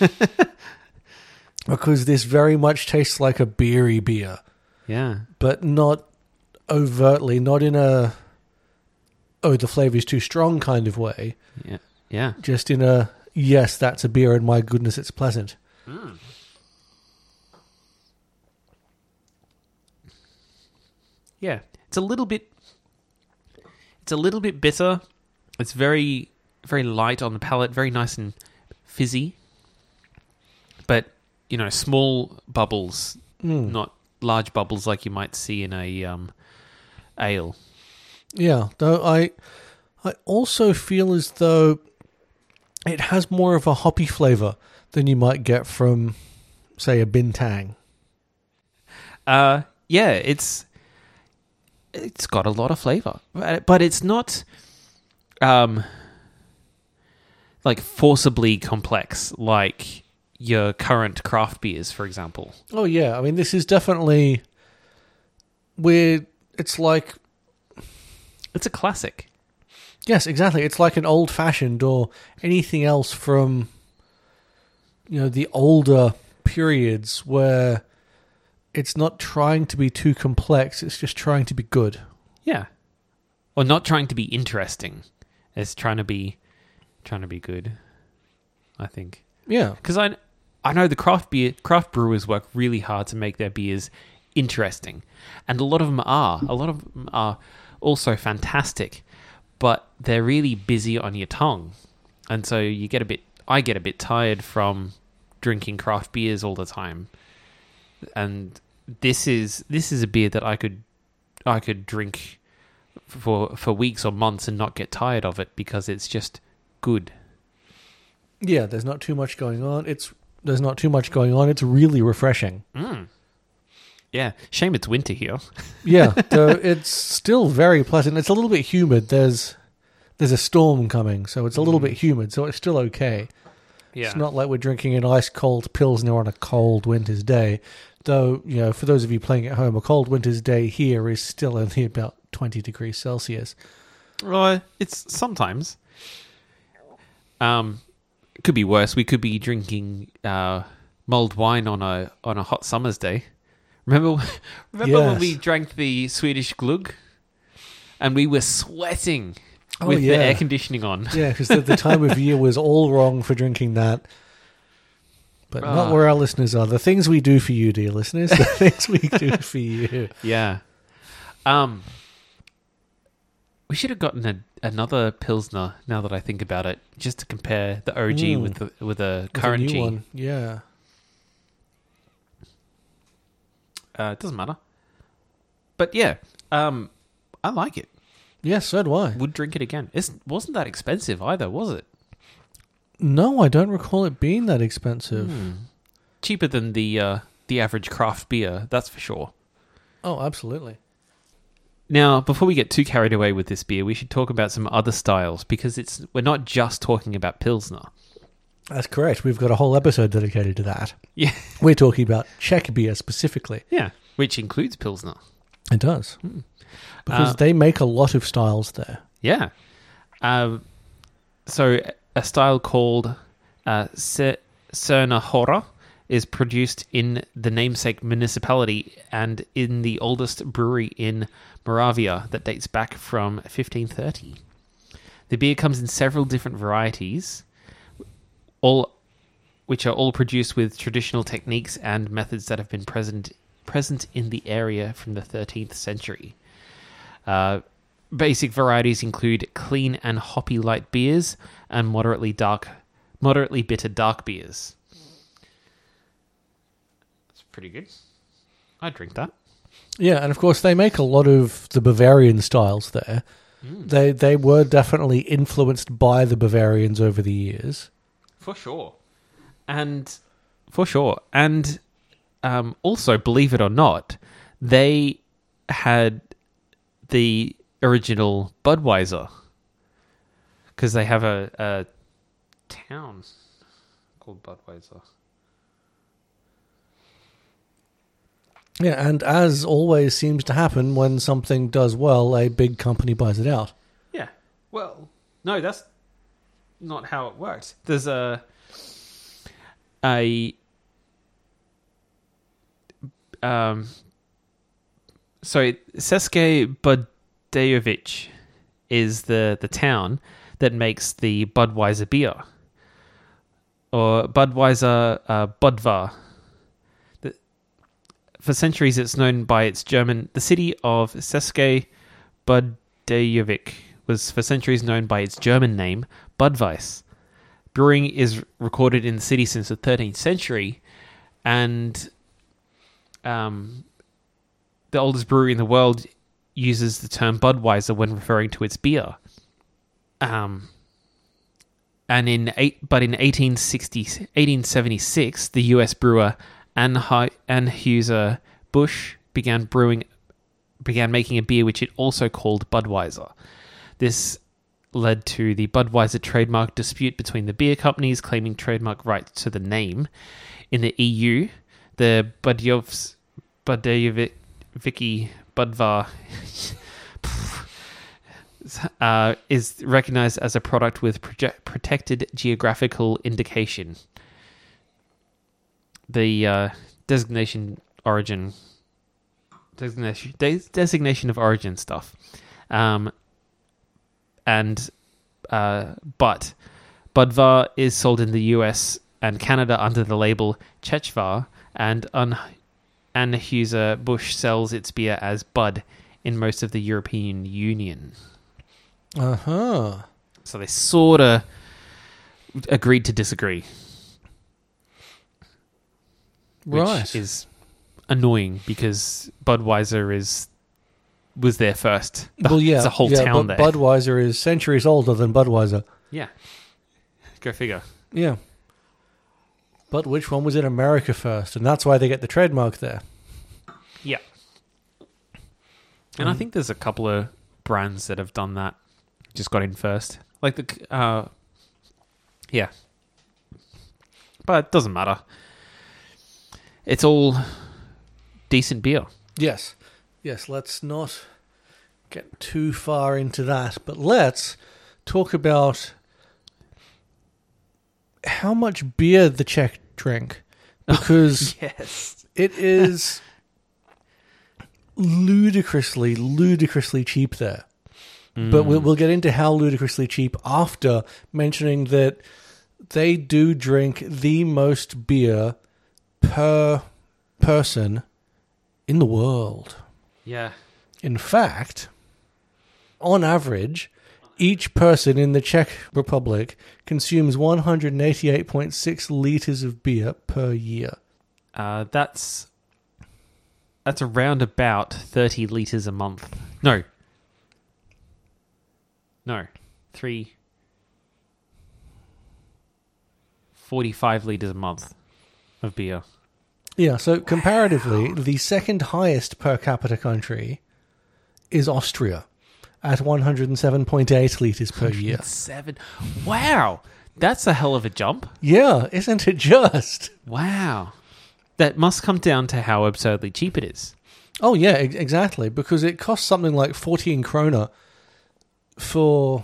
because 1.66 2.04
this 2.06 2.24
very 2.24 2.56
much 2.56 2.86
tastes 2.86 3.20
like 3.20 3.40
a 3.40 3.46
beery 3.46 4.00
beer, 4.00 4.38
Yeah. 4.88 5.20
but 5.38 5.62
not 5.62 6.04
overtly, 6.68 7.38
not 7.38 7.62
in 7.62 7.74
a 7.76 8.14
oh 9.44 9.56
the 9.56 9.68
flavor's 9.68 10.04
too 10.04 10.18
strong 10.20 10.58
kind 10.58 10.88
of 10.88 10.98
way. 10.98 11.36
Yeah. 11.64 11.78
Yeah. 12.08 12.32
Just 12.40 12.70
in 12.70 12.82
a 12.82 13.10
yes, 13.34 13.76
that's 13.76 14.02
a 14.02 14.08
beer, 14.08 14.34
and 14.34 14.44
my 14.44 14.60
goodness, 14.62 14.98
it's 14.98 15.10
pleasant. 15.12 15.56
Yeah, 21.40 21.60
it's 21.86 21.96
a 21.96 22.00
little 22.00 22.26
bit. 22.26 22.50
It's 24.02 24.12
a 24.12 24.16
little 24.16 24.40
bit 24.40 24.60
bitter. 24.60 25.00
It's 25.58 25.72
very, 25.72 26.30
very 26.66 26.82
light 26.82 27.22
on 27.22 27.32
the 27.32 27.38
palate. 27.38 27.70
Very 27.70 27.90
nice 27.90 28.18
and 28.18 28.32
fizzy. 28.84 29.34
But 30.86 31.06
you 31.50 31.56
know, 31.58 31.68
small 31.70 32.38
bubbles, 32.48 33.16
Mm. 33.42 33.70
not 33.70 33.94
large 34.20 34.52
bubbles 34.52 34.86
like 34.86 35.04
you 35.04 35.10
might 35.10 35.34
see 35.34 35.62
in 35.62 35.72
a 35.72 36.04
um, 36.04 36.30
ale. 37.18 37.56
Yeah, 38.34 38.68
though 38.78 39.02
I 39.04 39.30
I 40.04 40.14
also 40.24 40.72
feel 40.72 41.12
as 41.12 41.32
though 41.32 41.80
it 42.86 43.00
has 43.00 43.30
more 43.30 43.54
of 43.54 43.66
a 43.66 43.74
hoppy 43.74 44.06
flavor 44.06 44.56
than 44.92 45.06
you 45.06 45.16
might 45.16 45.42
get 45.44 45.66
from 45.66 46.14
say 46.76 47.00
a 47.00 47.06
bintang. 47.06 47.74
Uh, 49.26 49.62
yeah, 49.88 50.10
it's 50.10 50.64
it's 51.92 52.26
got 52.26 52.46
a 52.46 52.50
lot 52.50 52.70
of 52.70 52.78
flavor, 52.78 53.20
but 53.34 53.66
but 53.66 53.82
it's 53.82 54.02
not 54.02 54.44
um 55.40 55.84
like 57.64 57.80
forcibly 57.80 58.56
complex 58.56 59.32
like 59.36 60.02
your 60.38 60.72
current 60.72 61.22
craft 61.24 61.60
beers, 61.60 61.90
for 61.90 62.06
example. 62.06 62.54
Oh 62.72 62.84
yeah, 62.84 63.18
I 63.18 63.20
mean 63.20 63.34
this 63.34 63.52
is 63.54 63.66
definitely 63.66 64.42
weird 65.76 66.26
it's 66.58 66.78
like 66.78 67.14
It's 68.54 68.66
a 68.66 68.70
classic. 68.70 69.28
yes, 70.06 70.26
exactly. 70.26 70.62
It's 70.62 70.78
like 70.80 70.96
an 70.96 71.06
old 71.06 71.30
fashioned 71.30 71.82
or 71.82 72.10
anything 72.42 72.84
else 72.84 73.12
from 73.12 73.68
you 75.08 75.20
know 75.20 75.28
the 75.28 75.48
older 75.52 76.14
periods 76.44 77.24
where 77.26 77.82
it's 78.74 78.96
not 78.96 79.18
trying 79.18 79.66
to 79.66 79.76
be 79.76 79.90
too 79.90 80.14
complex, 80.14 80.82
it's 80.82 80.98
just 80.98 81.16
trying 81.16 81.44
to 81.46 81.54
be 81.54 81.62
good. 81.64 82.00
Yeah. 82.44 82.66
Or 83.56 83.64
not 83.64 83.84
trying 83.84 84.06
to 84.08 84.14
be 84.14 84.24
interesting. 84.24 85.02
It's 85.56 85.74
trying 85.74 85.96
to 85.96 86.04
be 86.04 86.36
trying 87.04 87.22
to 87.22 87.26
be 87.26 87.40
good. 87.40 87.72
I 88.78 88.86
think. 88.86 89.24
Yeah. 89.48 89.70
Because 89.70 89.98
I, 89.98 90.16
I 90.64 90.72
know 90.72 90.88
the 90.88 90.96
craft 90.96 91.30
beer 91.30 91.54
craft 91.62 91.92
brewers 91.92 92.26
work 92.26 92.44
really 92.54 92.80
hard 92.80 93.06
to 93.08 93.16
make 93.16 93.36
their 93.36 93.50
beers 93.50 93.90
interesting, 94.34 95.02
and 95.46 95.60
a 95.60 95.64
lot 95.64 95.80
of 95.80 95.88
them 95.88 96.02
are. 96.04 96.40
A 96.48 96.54
lot 96.54 96.68
of 96.68 96.92
them 96.92 97.08
are 97.12 97.38
also 97.80 98.16
fantastic, 98.16 99.02
but 99.58 99.86
they're 100.00 100.22
really 100.22 100.54
busy 100.54 100.98
on 100.98 101.14
your 101.14 101.26
tongue, 101.26 101.72
and 102.28 102.44
so 102.44 102.60
you 102.60 102.88
get 102.88 103.02
a 103.02 103.04
bit. 103.04 103.20
I 103.46 103.60
get 103.60 103.76
a 103.76 103.80
bit 103.80 103.98
tired 103.98 104.44
from 104.44 104.92
drinking 105.40 105.78
craft 105.78 106.12
beers 106.12 106.44
all 106.44 106.54
the 106.54 106.66
time, 106.66 107.08
and 108.14 108.60
this 109.00 109.26
is 109.26 109.64
this 109.68 109.92
is 109.92 110.02
a 110.02 110.06
beer 110.06 110.28
that 110.28 110.42
I 110.42 110.56
could 110.56 110.82
I 111.46 111.60
could 111.60 111.86
drink 111.86 112.38
for 113.06 113.56
for 113.56 113.72
weeks 113.72 114.04
or 114.04 114.12
months 114.12 114.48
and 114.48 114.58
not 114.58 114.74
get 114.74 114.90
tired 114.90 115.24
of 115.24 115.38
it 115.38 115.54
because 115.56 115.88
it's 115.88 116.08
just 116.08 116.40
good. 116.80 117.12
Yeah, 118.40 118.66
there's 118.66 118.84
not 118.84 119.00
too 119.00 119.14
much 119.14 119.36
going 119.36 119.64
on. 119.64 119.86
It's 119.86 120.12
there's 120.44 120.60
not 120.60 120.76
too 120.76 120.88
much 120.88 121.10
going 121.10 121.32
on. 121.34 121.48
It's 121.48 121.62
really 121.62 122.02
refreshing. 122.02 122.64
Mm. 122.74 123.08
Yeah, 124.12 124.32
shame 124.50 124.74
it's 124.74 124.88
winter 124.88 125.12
here. 125.12 125.38
Yeah, 125.84 126.08
though 126.30 126.48
it's 126.48 126.88
still 126.90 127.48
very 127.48 127.82
pleasant. 127.84 128.18
It's 128.18 128.28
a 128.28 128.34
little 128.34 128.50
bit 128.50 128.66
humid. 128.66 129.08
There's 129.08 129.54
there's 130.18 130.32
a 130.32 130.36
storm 130.36 130.88
coming, 130.88 131.24
so 131.26 131.46
it's 131.46 131.56
a 131.56 131.62
little 131.62 131.80
bit 131.80 131.92
humid. 131.92 132.32
So 132.32 132.44
it's 132.44 132.56
still 132.56 132.76
okay. 132.78 133.28
Yeah, 133.94 134.06
It's 134.08 134.16
not 134.16 134.34
like 134.34 134.48
we're 134.48 134.58
drinking 134.58 134.94
an 134.96 135.04
ice 135.04 135.28
cold 135.30 135.72
pilsner 135.72 136.14
on 136.16 136.26
a 136.26 136.32
cold 136.32 136.84
winter's 136.84 137.22
day. 137.22 137.60
Though 138.04 138.42
you 138.44 138.56
know, 138.56 138.72
for 138.72 138.84
those 138.86 139.02
of 139.02 139.10
you 139.10 139.18
playing 139.18 139.46
at 139.46 139.54
home, 139.56 139.76
a 139.76 139.80
cold 139.80 140.08
winter's 140.08 140.42
day 140.42 140.66
here 140.66 141.08
is 141.08 141.22
still 141.22 141.56
only 141.56 141.84
about 141.84 142.16
twenty 142.32 142.60
degrees 142.60 142.98
Celsius. 142.98 143.54
Well, 144.22 144.60
it's 144.78 145.10
sometimes. 145.14 145.76
Um, 147.40 147.80
it 148.38 148.44
could 148.44 148.54
be 148.54 148.64
worse. 148.64 148.96
We 148.96 149.04
could 149.04 149.20
be 149.20 149.38
drinking 149.38 150.10
uh, 150.24 150.62
mulled 151.06 151.34
wine 151.34 151.66
on 151.66 151.82
a 151.82 152.10
on 152.24 152.38
a 152.38 152.42
hot 152.42 152.64
summer's 152.64 152.96
day. 152.98 153.24
Remember, 153.86 154.22
remember 154.72 155.00
when 155.00 155.18
we 155.18 155.34
drank 155.34 155.74
the 155.76 156.08
Swedish 156.08 156.52
glug, 156.54 156.92
and 158.00 158.14
we 158.14 158.26
were 158.26 158.40
sweating 158.40 159.36
Oh, 159.80 159.86
with 159.86 160.00
yeah. 160.00 160.16
the 160.16 160.24
air 160.24 160.34
conditioning 160.34 160.82
on. 160.82 161.08
Yeah, 161.14 161.28
because 161.30 161.46
the, 161.48 161.60
the 161.60 161.76
time 161.76 162.02
of 162.02 162.18
year 162.18 162.36
was 162.36 162.56
all 162.56 162.90
wrong 162.90 163.22
for 163.22 163.34
drinking 163.34 163.74
that. 163.74 164.06
But 165.50 165.62
not 165.62 165.86
Ah. 165.88 165.92
where 165.92 166.08
our 166.08 166.14
listeners 166.16 166.54
are. 166.54 166.66
The 166.66 166.80
things 166.80 167.08
we 167.08 167.20
do 167.20 167.38
for 167.38 167.52
you, 167.52 167.72
dear 167.72 167.90
listeners. 167.92 168.30
The 168.36 168.44
things 168.44 168.88
we 168.88 168.98
do 168.98 169.36
for 169.36 169.58
you. 169.58 170.08
Yeah. 170.22 170.58
Um, 171.46 171.84
we 173.68 173.76
should 173.76 173.90
have 173.90 173.98
gotten 173.98 174.26
a, 174.26 174.66
another 174.66 175.10
pilsner. 175.10 175.74
Now 175.86 176.00
that 176.00 176.12
I 176.12 176.20
think 176.20 176.40
about 176.42 176.66
it, 176.66 176.78
just 176.98 177.18
to 177.20 177.26
compare 177.26 177.82
the 177.84 177.92
OG 177.92 178.18
Mm. 178.18 178.42
with 178.42 178.54
the 178.54 178.64
with 178.64 178.72
a 178.80 178.80
With 178.82 179.00
a 179.00 179.28
current 179.32 179.68
G. 179.68 179.78
one. 179.80 180.04
Yeah. 180.14 180.60
Uh, 183.98 184.10
it 184.12 184.20
doesn't 184.20 184.36
matter. 184.36 184.56
But 185.76 185.94
yeah, 185.94 186.16
um, 186.52 186.90
I 187.42 187.50
like 187.50 187.76
it. 187.76 187.88
Yes, 188.42 188.66
so 188.66 188.82
do 188.82 188.94
I. 188.94 189.16
Would 189.16 189.32
drink 189.32 189.56
it 189.56 189.62
again. 189.62 189.90
It 189.92 190.10
wasn't 190.26 190.54
that 190.54 190.66
expensive 190.66 191.20
either, 191.20 191.50
was 191.50 191.70
it? 191.70 191.84
No, 193.00 193.40
I 193.40 193.48
don't 193.48 193.70
recall 193.70 194.04
it 194.04 194.20
being 194.20 194.46
that 194.46 194.62
expensive. 194.62 195.28
Hmm. 195.28 195.50
Cheaper 196.22 196.46
than 196.48 196.72
the 196.72 196.98
uh, 197.00 197.18
the 197.48 197.60
average 197.60 197.90
craft 197.90 198.28
beer, 198.28 198.66
that's 198.70 198.88
for 198.88 199.00
sure. 199.00 199.32
Oh, 200.04 200.20
absolutely. 200.20 200.76
Now, 201.90 202.20
before 202.20 202.46
we 202.46 202.54
get 202.54 202.70
too 202.70 202.84
carried 202.84 203.12
away 203.12 203.32
with 203.32 203.46
this 203.46 203.62
beer, 203.62 203.84
we 203.84 203.94
should 203.94 204.10
talk 204.10 204.28
about 204.30 204.52
some 204.52 204.68
other 204.70 204.92
styles 204.92 205.44
because 205.44 205.78
it's 205.78 206.04
we're 206.12 206.20
not 206.20 206.44
just 206.44 206.82
talking 206.82 207.14
about 207.16 207.40
pilsner. 207.40 207.82
That's 208.68 208.86
correct. 208.86 209.24
We've 209.24 209.38
got 209.38 209.50
a 209.50 209.54
whole 209.56 209.74
episode 209.74 210.10
dedicated 210.10 210.56
to 210.58 210.62
that. 210.64 210.92
Yeah, 211.14 211.32
We're 211.62 211.74
talking 211.74 212.04
about 212.04 212.26
Czech 212.38 212.72
beer 212.74 212.94
specifically. 212.94 213.62
yeah, 213.70 213.90
which 214.16 214.38
includes 214.38 214.76
pilsner. 214.76 215.14
It 215.72 215.80
does. 215.80 216.18
Because 217.06 217.30
Uh, 217.30 217.34
they 217.38 217.52
make 217.54 217.80
a 217.80 217.86
lot 217.86 218.14
of 218.14 218.26
styles 218.26 218.72
there. 218.72 218.98
Yeah. 219.22 219.48
Um, 220.20 220.64
so 221.46 221.78
a 222.14 222.22
style 222.22 222.60
called 222.60 223.14
uh, 223.64 223.86
Cerna 223.94 225.20
Hora 225.20 225.64
is 226.08 226.24
produced 226.24 226.86
in 226.92 227.22
the 227.36 227.50
namesake 227.50 228.02
municipality 228.02 228.96
and 229.12 229.44
in 229.54 229.82
the 229.82 229.98
oldest 230.00 230.44
brewery 230.46 230.90
in 230.96 231.28
Moravia 231.66 232.26
that 232.30 232.44
dates 232.44 232.66
back 232.66 232.94
from 232.94 233.36
1530. 233.36 234.36
The 235.28 235.36
beer 235.36 235.54
comes 235.54 235.78
in 235.80 235.86
several 235.86 236.24
different 236.24 236.56
varieties, 236.56 237.42
all 238.62 238.92
which 239.66 239.84
are 239.84 239.92
all 239.92 240.12
produced 240.12 240.56
with 240.56 240.78
traditional 240.78 241.22
techniques 241.22 241.76
and 241.78 242.10
methods 242.10 242.46
that 242.46 242.58
have 242.58 242.70
been 242.70 242.86
present 242.86 243.32
present 243.66 244.06
in 244.14 244.30
the 244.30 244.42
area 244.46 244.94
from 244.94 245.12
the 245.12 245.20
13th 245.20 245.74
century. 245.74 246.34
Uh, 247.26 247.60
basic 248.16 248.50
varieties 248.50 249.02
include 249.02 249.46
clean 249.52 249.96
and 249.96 250.18
hoppy 250.18 250.58
light 250.58 250.90
beers 250.90 251.36
and 251.68 251.86
moderately 251.86 252.32
dark, 252.32 252.66
moderately 253.20 253.60
bitter 253.60 253.90
dark 253.90 254.24
beers. 254.24 254.74
Pretty 257.58 257.70
good. 257.70 257.88
I 258.80 258.90
drink 258.90 259.14
that. 259.14 259.32
Yeah, 259.98 260.22
and 260.22 260.30
of 260.30 260.38
course 260.38 260.60
they 260.60 260.74
make 260.74 260.96
a 260.96 261.02
lot 261.02 261.26
of 261.26 261.68
the 261.70 261.80
Bavarian 261.80 262.40
styles 262.40 262.92
there. 262.92 263.24
They 263.64 264.12
they 264.12 264.36
were 264.36 264.62
definitely 264.62 265.22
influenced 265.22 265.98
by 265.98 266.24
the 266.24 266.36
Bavarians 266.36 267.00
over 267.00 267.20
the 267.20 267.32
years. 267.32 267.90
For 268.38 268.54
sure. 268.54 268.94
And 269.66 270.16
for 270.70 270.86
sure. 270.86 271.20
And 271.32 271.80
um, 272.44 272.76
also, 272.84 273.18
believe 273.18 273.52
it 273.52 273.60
or 273.60 273.70
not, 273.70 274.18
they 274.62 275.18
had 275.68 276.20
the 277.08 277.56
original 277.82 278.52
Budweiser 278.64 279.28
because 280.68 280.92
they 280.92 281.06
have 281.06 281.24
a, 281.24 281.50
a 281.58 281.86
town 282.68 283.24
called 284.20 284.44
Budweiser. 284.44 285.00
Yeah, 288.80 289.08
and 289.08 289.22
as 289.22 289.64
always 289.64 290.14
seems 290.14 290.44
to 290.44 290.52
happen 290.52 290.94
when 290.94 291.18
something 291.18 291.68
does 291.68 291.96
well, 291.96 292.36
a 292.36 292.48
big 292.48 292.78
company 292.78 293.12
buys 293.12 293.38
it 293.38 293.46
out. 293.46 293.72
Yeah. 294.12 294.28
Well, 294.70 295.08
no, 295.42 295.60
that's 295.60 295.82
not 296.80 297.06
how 297.06 297.28
it 297.28 297.36
works. 297.36 297.74
There's 297.84 298.06
a 298.06 298.42
a 300.04 300.54
um 303.42 303.88
so 305.42 305.72
Seske 305.96 306.76
Budejovic 306.76 308.28
is 308.90 309.22
the 309.22 309.58
the 309.60 309.68
town 309.68 310.20
that 310.58 310.72
makes 310.72 311.12
the 311.14 311.46
Budweiser 311.46 312.08
beer. 312.08 312.34
Or 313.92 314.28
Budweiser 314.28 315.20
uh, 315.28 315.46
Budvar. 315.62 316.12
For 318.48 318.54
centuries, 318.54 318.96
it's 318.96 319.14
known 319.14 319.44
by 319.44 319.64
its 319.64 319.84
German. 319.84 320.30
The 320.32 320.40
city 320.40 320.74
of 320.82 321.12
Seske 321.12 321.84
Budejovic 322.46 323.74
was 324.06 324.30
for 324.30 324.40
centuries 324.40 324.82
known 324.82 325.04
by 325.04 325.20
its 325.20 325.36
German 325.36 325.76
name, 325.76 326.06
Budweis. 326.40 327.02
Brewing 327.74 328.06
is 328.06 328.42
recorded 328.58 329.04
in 329.04 329.16
the 329.16 329.20
city 329.20 329.44
since 329.44 329.68
the 329.68 329.76
13th 329.76 330.16
century, 330.16 330.80
and 331.44 332.08
um, 333.22 333.84
the 334.92 334.98
oldest 334.98 335.28
brewery 335.28 335.52
in 335.52 335.58
the 335.58 335.66
world 335.66 336.06
uses 336.54 337.00
the 337.00 337.08
term 337.08 337.38
Budweiser 337.38 337.94
when 337.94 338.14
referring 338.14 338.48
to 338.48 338.64
its 338.64 338.78
beer. 338.78 339.16
Um, 340.22 340.70
and 342.08 342.30
in 342.30 342.54
eight, 342.56 342.78
but 342.88 343.02
in 343.02 343.10
1860, 343.10 344.00
1876, 344.00 345.48
the 345.48 345.62
U.S. 345.64 345.92
brewer 345.92 346.34
Anhe- 346.78 347.32
Anheuser 347.48 348.38
Busch 348.70 349.16
began 349.34 349.64
brewing, 349.64 350.04
began 350.82 351.10
making 351.10 351.36
a 351.36 351.42
beer 351.42 351.64
which 351.64 351.82
it 351.82 351.90
also 351.96 352.28
called 352.28 352.70
Budweiser. 352.70 353.32
This 353.98 354.38
led 354.92 355.26
to 355.26 355.54
the 355.56 355.66
Budweiser 355.66 356.22
trademark 356.22 356.76
dispute 356.76 357.16
between 357.16 357.46
the 357.46 357.52
beer 357.52 357.74
companies 357.74 358.20
claiming 358.20 358.54
trademark 358.54 359.04
rights 359.04 359.42
to 359.42 359.50
the 359.50 359.58
name. 359.58 360.06
In 360.70 360.80
the 360.80 360.94
EU, 360.98 361.48
the 361.96 362.30
Budjovs, 362.42 363.16
Budejeviki 363.66 365.30
Budvar 365.56 366.06
uh, 369.00 369.34
is 369.48 369.82
recognized 369.84 370.38
as 370.38 370.54
a 370.54 370.60
product 370.60 371.02
with 371.02 371.20
proje- 371.22 371.54
protected 371.64 372.30
geographical 372.34 373.18
indication. 373.24 373.96
The 376.08 376.46
uh, 376.46 376.68
designation 377.06 377.80
origin 378.04 378.52
designation 379.76 380.34
des- 380.38 380.68
designation 380.72 381.30
of 381.30 381.38
origin 381.38 381.76
stuff, 381.76 382.16
um, 382.70 383.12
and 384.46 384.90
uh, 385.50 385.94
but 386.18 386.54
Budvar 387.14 387.68
is 387.76 387.94
sold 387.94 388.20
in 388.20 388.32
the 388.32 388.42
U.S. 388.56 388.98
and 389.20 389.38
Canada 389.38 389.82
under 389.82 390.04
the 390.04 390.16
label 390.16 390.56
Czechvar, 390.82 391.46
and 391.76 392.06
Un- 392.14 392.38
Anheuser 393.14 394.02
Busch 394.02 394.34
sells 394.34 394.72
its 394.72 394.90
beer 394.90 395.18
as 395.20 395.42
Bud 395.42 395.82
in 396.24 396.38
most 396.38 396.62
of 396.62 396.72
the 396.72 396.80
European 396.80 397.44
Union. 397.44 398.12
Uh 399.16 399.36
huh. 399.36 399.96
So 400.44 400.58
they 400.58 400.66
sort 400.66 401.20
of 401.20 401.42
agreed 402.68 403.04
to 403.06 403.12
disagree, 403.12 403.64
which 406.68 406.82
Right. 406.82 407.14
is 407.14 407.46
annoying 408.08 408.60
because 408.66 409.30
Budweiser 409.44 410.14
is 410.14 410.48
was 411.36 411.56
there 411.58 411.74
first. 411.74 412.28
well, 412.40 412.60
yeah. 412.60 412.74
There's 412.74 412.84
a 412.84 412.90
whole 412.90 413.10
yeah, 413.10 413.24
town 413.24 413.46
but 413.46 413.56
there. 413.56 413.66
Budweiser 413.72 414.20
is 414.22 414.38
centuries 414.38 414.84
older 414.86 415.14
than 415.14 415.32
Budweiser. 415.32 415.84
yeah, 416.10 416.28
go 417.40 417.52
figure. 417.52 417.82
Yeah. 418.12 418.36
But 419.90 420.06
which 420.06 420.30
one 420.30 420.44
was 420.44 420.54
in 420.56 420.64
America 420.66 421.14
first? 421.14 421.56
And 421.56 421.64
that's 421.64 421.86
why 421.86 421.96
they 421.96 422.08
get 422.08 422.20
the 422.20 422.26
trademark 422.26 422.78
there. 422.78 423.00
Yeah, 424.02 424.18
and 426.18 426.28
I 426.28 426.32
Um, 426.32 426.38
think 426.38 426.52
there's 426.52 426.70
a 426.70 426.74
couple 426.74 427.08
of 427.08 427.28
brands 427.64 428.06
that 428.08 428.18
have 428.18 428.32
done 428.32 428.54
that. 428.54 428.74
Just 429.34 429.50
got 429.50 429.62
in 429.62 429.74
first, 429.74 430.18
like 430.42 430.56
the 430.56 430.66
uh, 430.94 431.26
yeah, 432.50 432.68
but 434.44 434.66
it 434.66 434.72
doesn't 434.72 434.92
matter. 434.92 435.20
It's 436.88 437.04
all 437.04 437.36
decent 438.48 438.82
beer. 438.82 439.04
Yes. 439.36 439.76
Yes, 440.22 440.48
let's 440.48 440.82
not 440.82 441.20
get 442.08 442.40
too 442.40 442.72
far 442.72 443.18
into 443.18 443.42
that, 443.42 443.76
but 443.84 443.98
let's 443.98 444.56
talk 445.04 445.34
about 445.34 445.92
how 448.26 448.54
much 448.54 448.96
beer 448.96 449.28
the 449.28 449.44
Czech 449.44 449.78
drink. 449.96 450.42
Oh, 450.90 450.96
because 450.98 451.54
Yes. 451.60 452.24
it 452.34 452.52
is 452.58 453.20
ludicrously, 454.96 456.16
ludicrously 456.16 457.04
cheap 457.04 457.36
there. 457.36 457.64
But 458.34 458.62
we'll, 458.62 458.80
mm. 458.80 458.84
we'll 458.84 458.94
get 458.94 459.10
into 459.10 459.32
how 459.32 459.52
ludicrously 459.52 460.06
cheap 460.06 460.34
after 460.46 461.02
mentioning 461.30 461.84
that 461.86 462.22
they 462.90 463.18
do 463.18 463.52
drink 463.52 463.98
the 463.98 464.44
most 464.44 465.06
beer 465.06 465.56
per 466.20 466.82
person 467.40 468.02
in 468.86 468.98
the 468.98 469.06
world. 469.06 469.76
Yeah. 470.24 470.52
In 471.02 471.16
fact, 471.16 471.88
on 473.00 473.22
average, 473.24 473.90
each 474.36 474.74
person 474.74 475.18
in 475.18 475.32
the 475.32 475.40
Czech 475.40 475.68
Republic 475.92 476.56
consumes 476.86 477.36
188.6 477.36 479.10
liters 479.10 479.62
of 479.62 479.82
beer 479.82 480.14
per 480.26 480.52
year. 480.52 480.94
Uh, 481.54 481.84
that's 481.90 482.46
that's 483.84 484.02
around 484.02 484.42
about 484.42 484.92
thirty 484.92 485.46
liters 485.46 485.86
a 485.86 485.92
month. 485.92 486.28
No, 486.62 486.82
no, 489.24 489.46
three. 489.92 490.34
45 493.68 494.24
liters 494.24 494.50
a 494.50 494.54
month 494.54 494.94
of 495.62 495.74
beer. 495.74 496.02
Yeah, 496.76 496.96
so 496.96 497.20
comparatively, 497.20 498.12
the 498.14 498.36
second 498.36 498.82
highest 498.82 499.38
per 499.38 499.56
capita 499.56 499.96
country 499.96 500.60
is 501.50 501.68
Austria 501.68 502.24
at 502.84 503.00
107.8 503.00 504.40
litres 504.40 504.70
per 504.70 504.88
year. 504.90 505.18
Seven. 505.22 505.76
Wow. 506.24 506.82
That's 507.16 507.48
a 507.48 507.52
hell 507.54 507.74
of 507.74 507.84
a 507.84 507.90
jump. 507.90 508.26
Yeah, 508.40 508.86
isn't 508.92 509.26
it 509.26 509.38
just? 509.38 510.10
Wow. 510.26 510.92
That 511.56 511.76
must 511.76 512.04
come 512.04 512.18
down 512.18 512.46
to 512.48 512.62
how 512.62 512.84
absurdly 512.84 513.32
cheap 513.32 513.58
it 513.58 513.64
is. 513.64 513.96
Oh, 514.40 514.54
yeah, 514.54 514.70
ex- 514.74 514.94
exactly. 514.94 515.48
Because 515.48 515.82
it 515.82 515.98
costs 515.98 516.24
something 516.26 516.54
like 516.54 516.74
14 516.76 517.24
kroner 517.24 517.70
for 518.78 519.42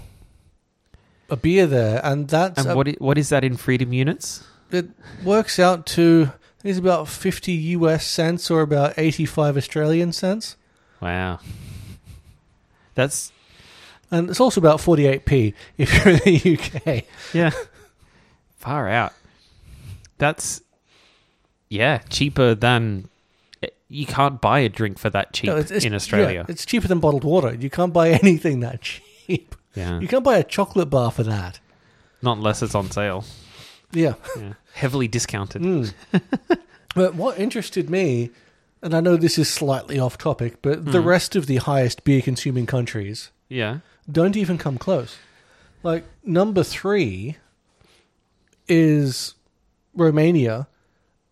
a 1.29 1.37
beer 1.37 1.66
there. 1.66 2.00
And 2.05 2.29
that's 2.29 2.61
And 2.61 2.70
a- 2.70 2.77
what 2.77 2.87
i- 2.87 2.94
what 2.98 3.18
is 3.18 3.31
that 3.31 3.42
in 3.42 3.57
freedom 3.57 3.92
units? 3.92 4.44
It 4.74 4.88
works 5.24 5.58
out 5.58 5.87
to 5.87 6.32
is 6.62 6.78
about 6.78 7.08
50 7.08 7.52
US 7.52 8.06
cents 8.06 8.50
or 8.50 8.62
about 8.62 8.94
85 8.96 9.56
Australian 9.56 10.12
cents. 10.12 10.56
Wow. 11.00 11.38
That's 12.94 13.32
And 14.10 14.30
it's 14.30 14.40
also 14.40 14.60
about 14.60 14.78
48p 14.80 15.54
if 15.78 15.92
you're 15.92 16.14
in 16.14 16.20
the 16.24 16.58
UK. 16.58 17.04
yeah. 17.34 17.50
Far 18.56 18.88
out. 18.88 19.12
That's 20.18 20.62
yeah, 21.68 21.98
cheaper 22.08 22.54
than 22.54 23.08
eh, 23.62 23.68
you 23.88 24.06
can't 24.06 24.40
buy 24.40 24.60
a 24.60 24.68
drink 24.68 24.98
for 24.98 25.10
that 25.10 25.32
cheap 25.32 25.48
No, 25.48 25.56
it's- 25.56 25.70
it's- 25.70 25.84
in 25.84 25.92
Australia. 25.94 26.44
yeah, 26.46 26.52
it's 26.52 26.64
cheaper 26.64 26.88
than 26.88 27.00
bottled 27.00 27.24
water. 27.24 27.54
You 27.54 27.68
can't 27.68 27.92
buy 27.92 28.10
anything 28.22 28.60
that 28.60 28.80
cheap. 28.80 29.54
Yeah. 29.74 29.98
You 29.98 30.06
can't 30.08 30.22
buy 30.24 30.38
a 30.38 30.44
chocolate 30.44 30.88
bar 30.88 31.10
for 31.10 31.24
that. 31.24 31.58
Not 32.22 32.37
unless 32.38 32.62
it's 32.62 32.74
on 32.76 32.90
sale. 32.90 33.24
Yeah. 33.92 34.14
Yeah. 34.37 34.52
Heavily 34.74 35.08
discounted. 35.08 35.62
Mm. 35.62 35.92
but 36.94 37.14
what 37.14 37.38
interested 37.38 37.88
me, 37.90 38.30
and 38.82 38.94
I 38.94 39.00
know 39.00 39.16
this 39.16 39.38
is 39.38 39.48
slightly 39.48 39.98
off 39.98 40.18
topic, 40.18 40.60
but 40.62 40.84
the 40.84 40.98
Mm. 41.00 41.04
rest 41.06 41.37
of 41.37 41.46
the 41.46 41.56
highest 41.56 42.04
beer 42.04 42.20
consuming 42.22 42.66
countries 42.66 43.30
Yeah. 43.48 43.78
don't 44.10 44.37
even 44.37 44.58
come 44.58 44.76
close. 44.78 45.16
Like 45.82 46.04
number 46.24 46.62
three 46.62 47.37
is 48.68 49.34
Romania 49.94 50.66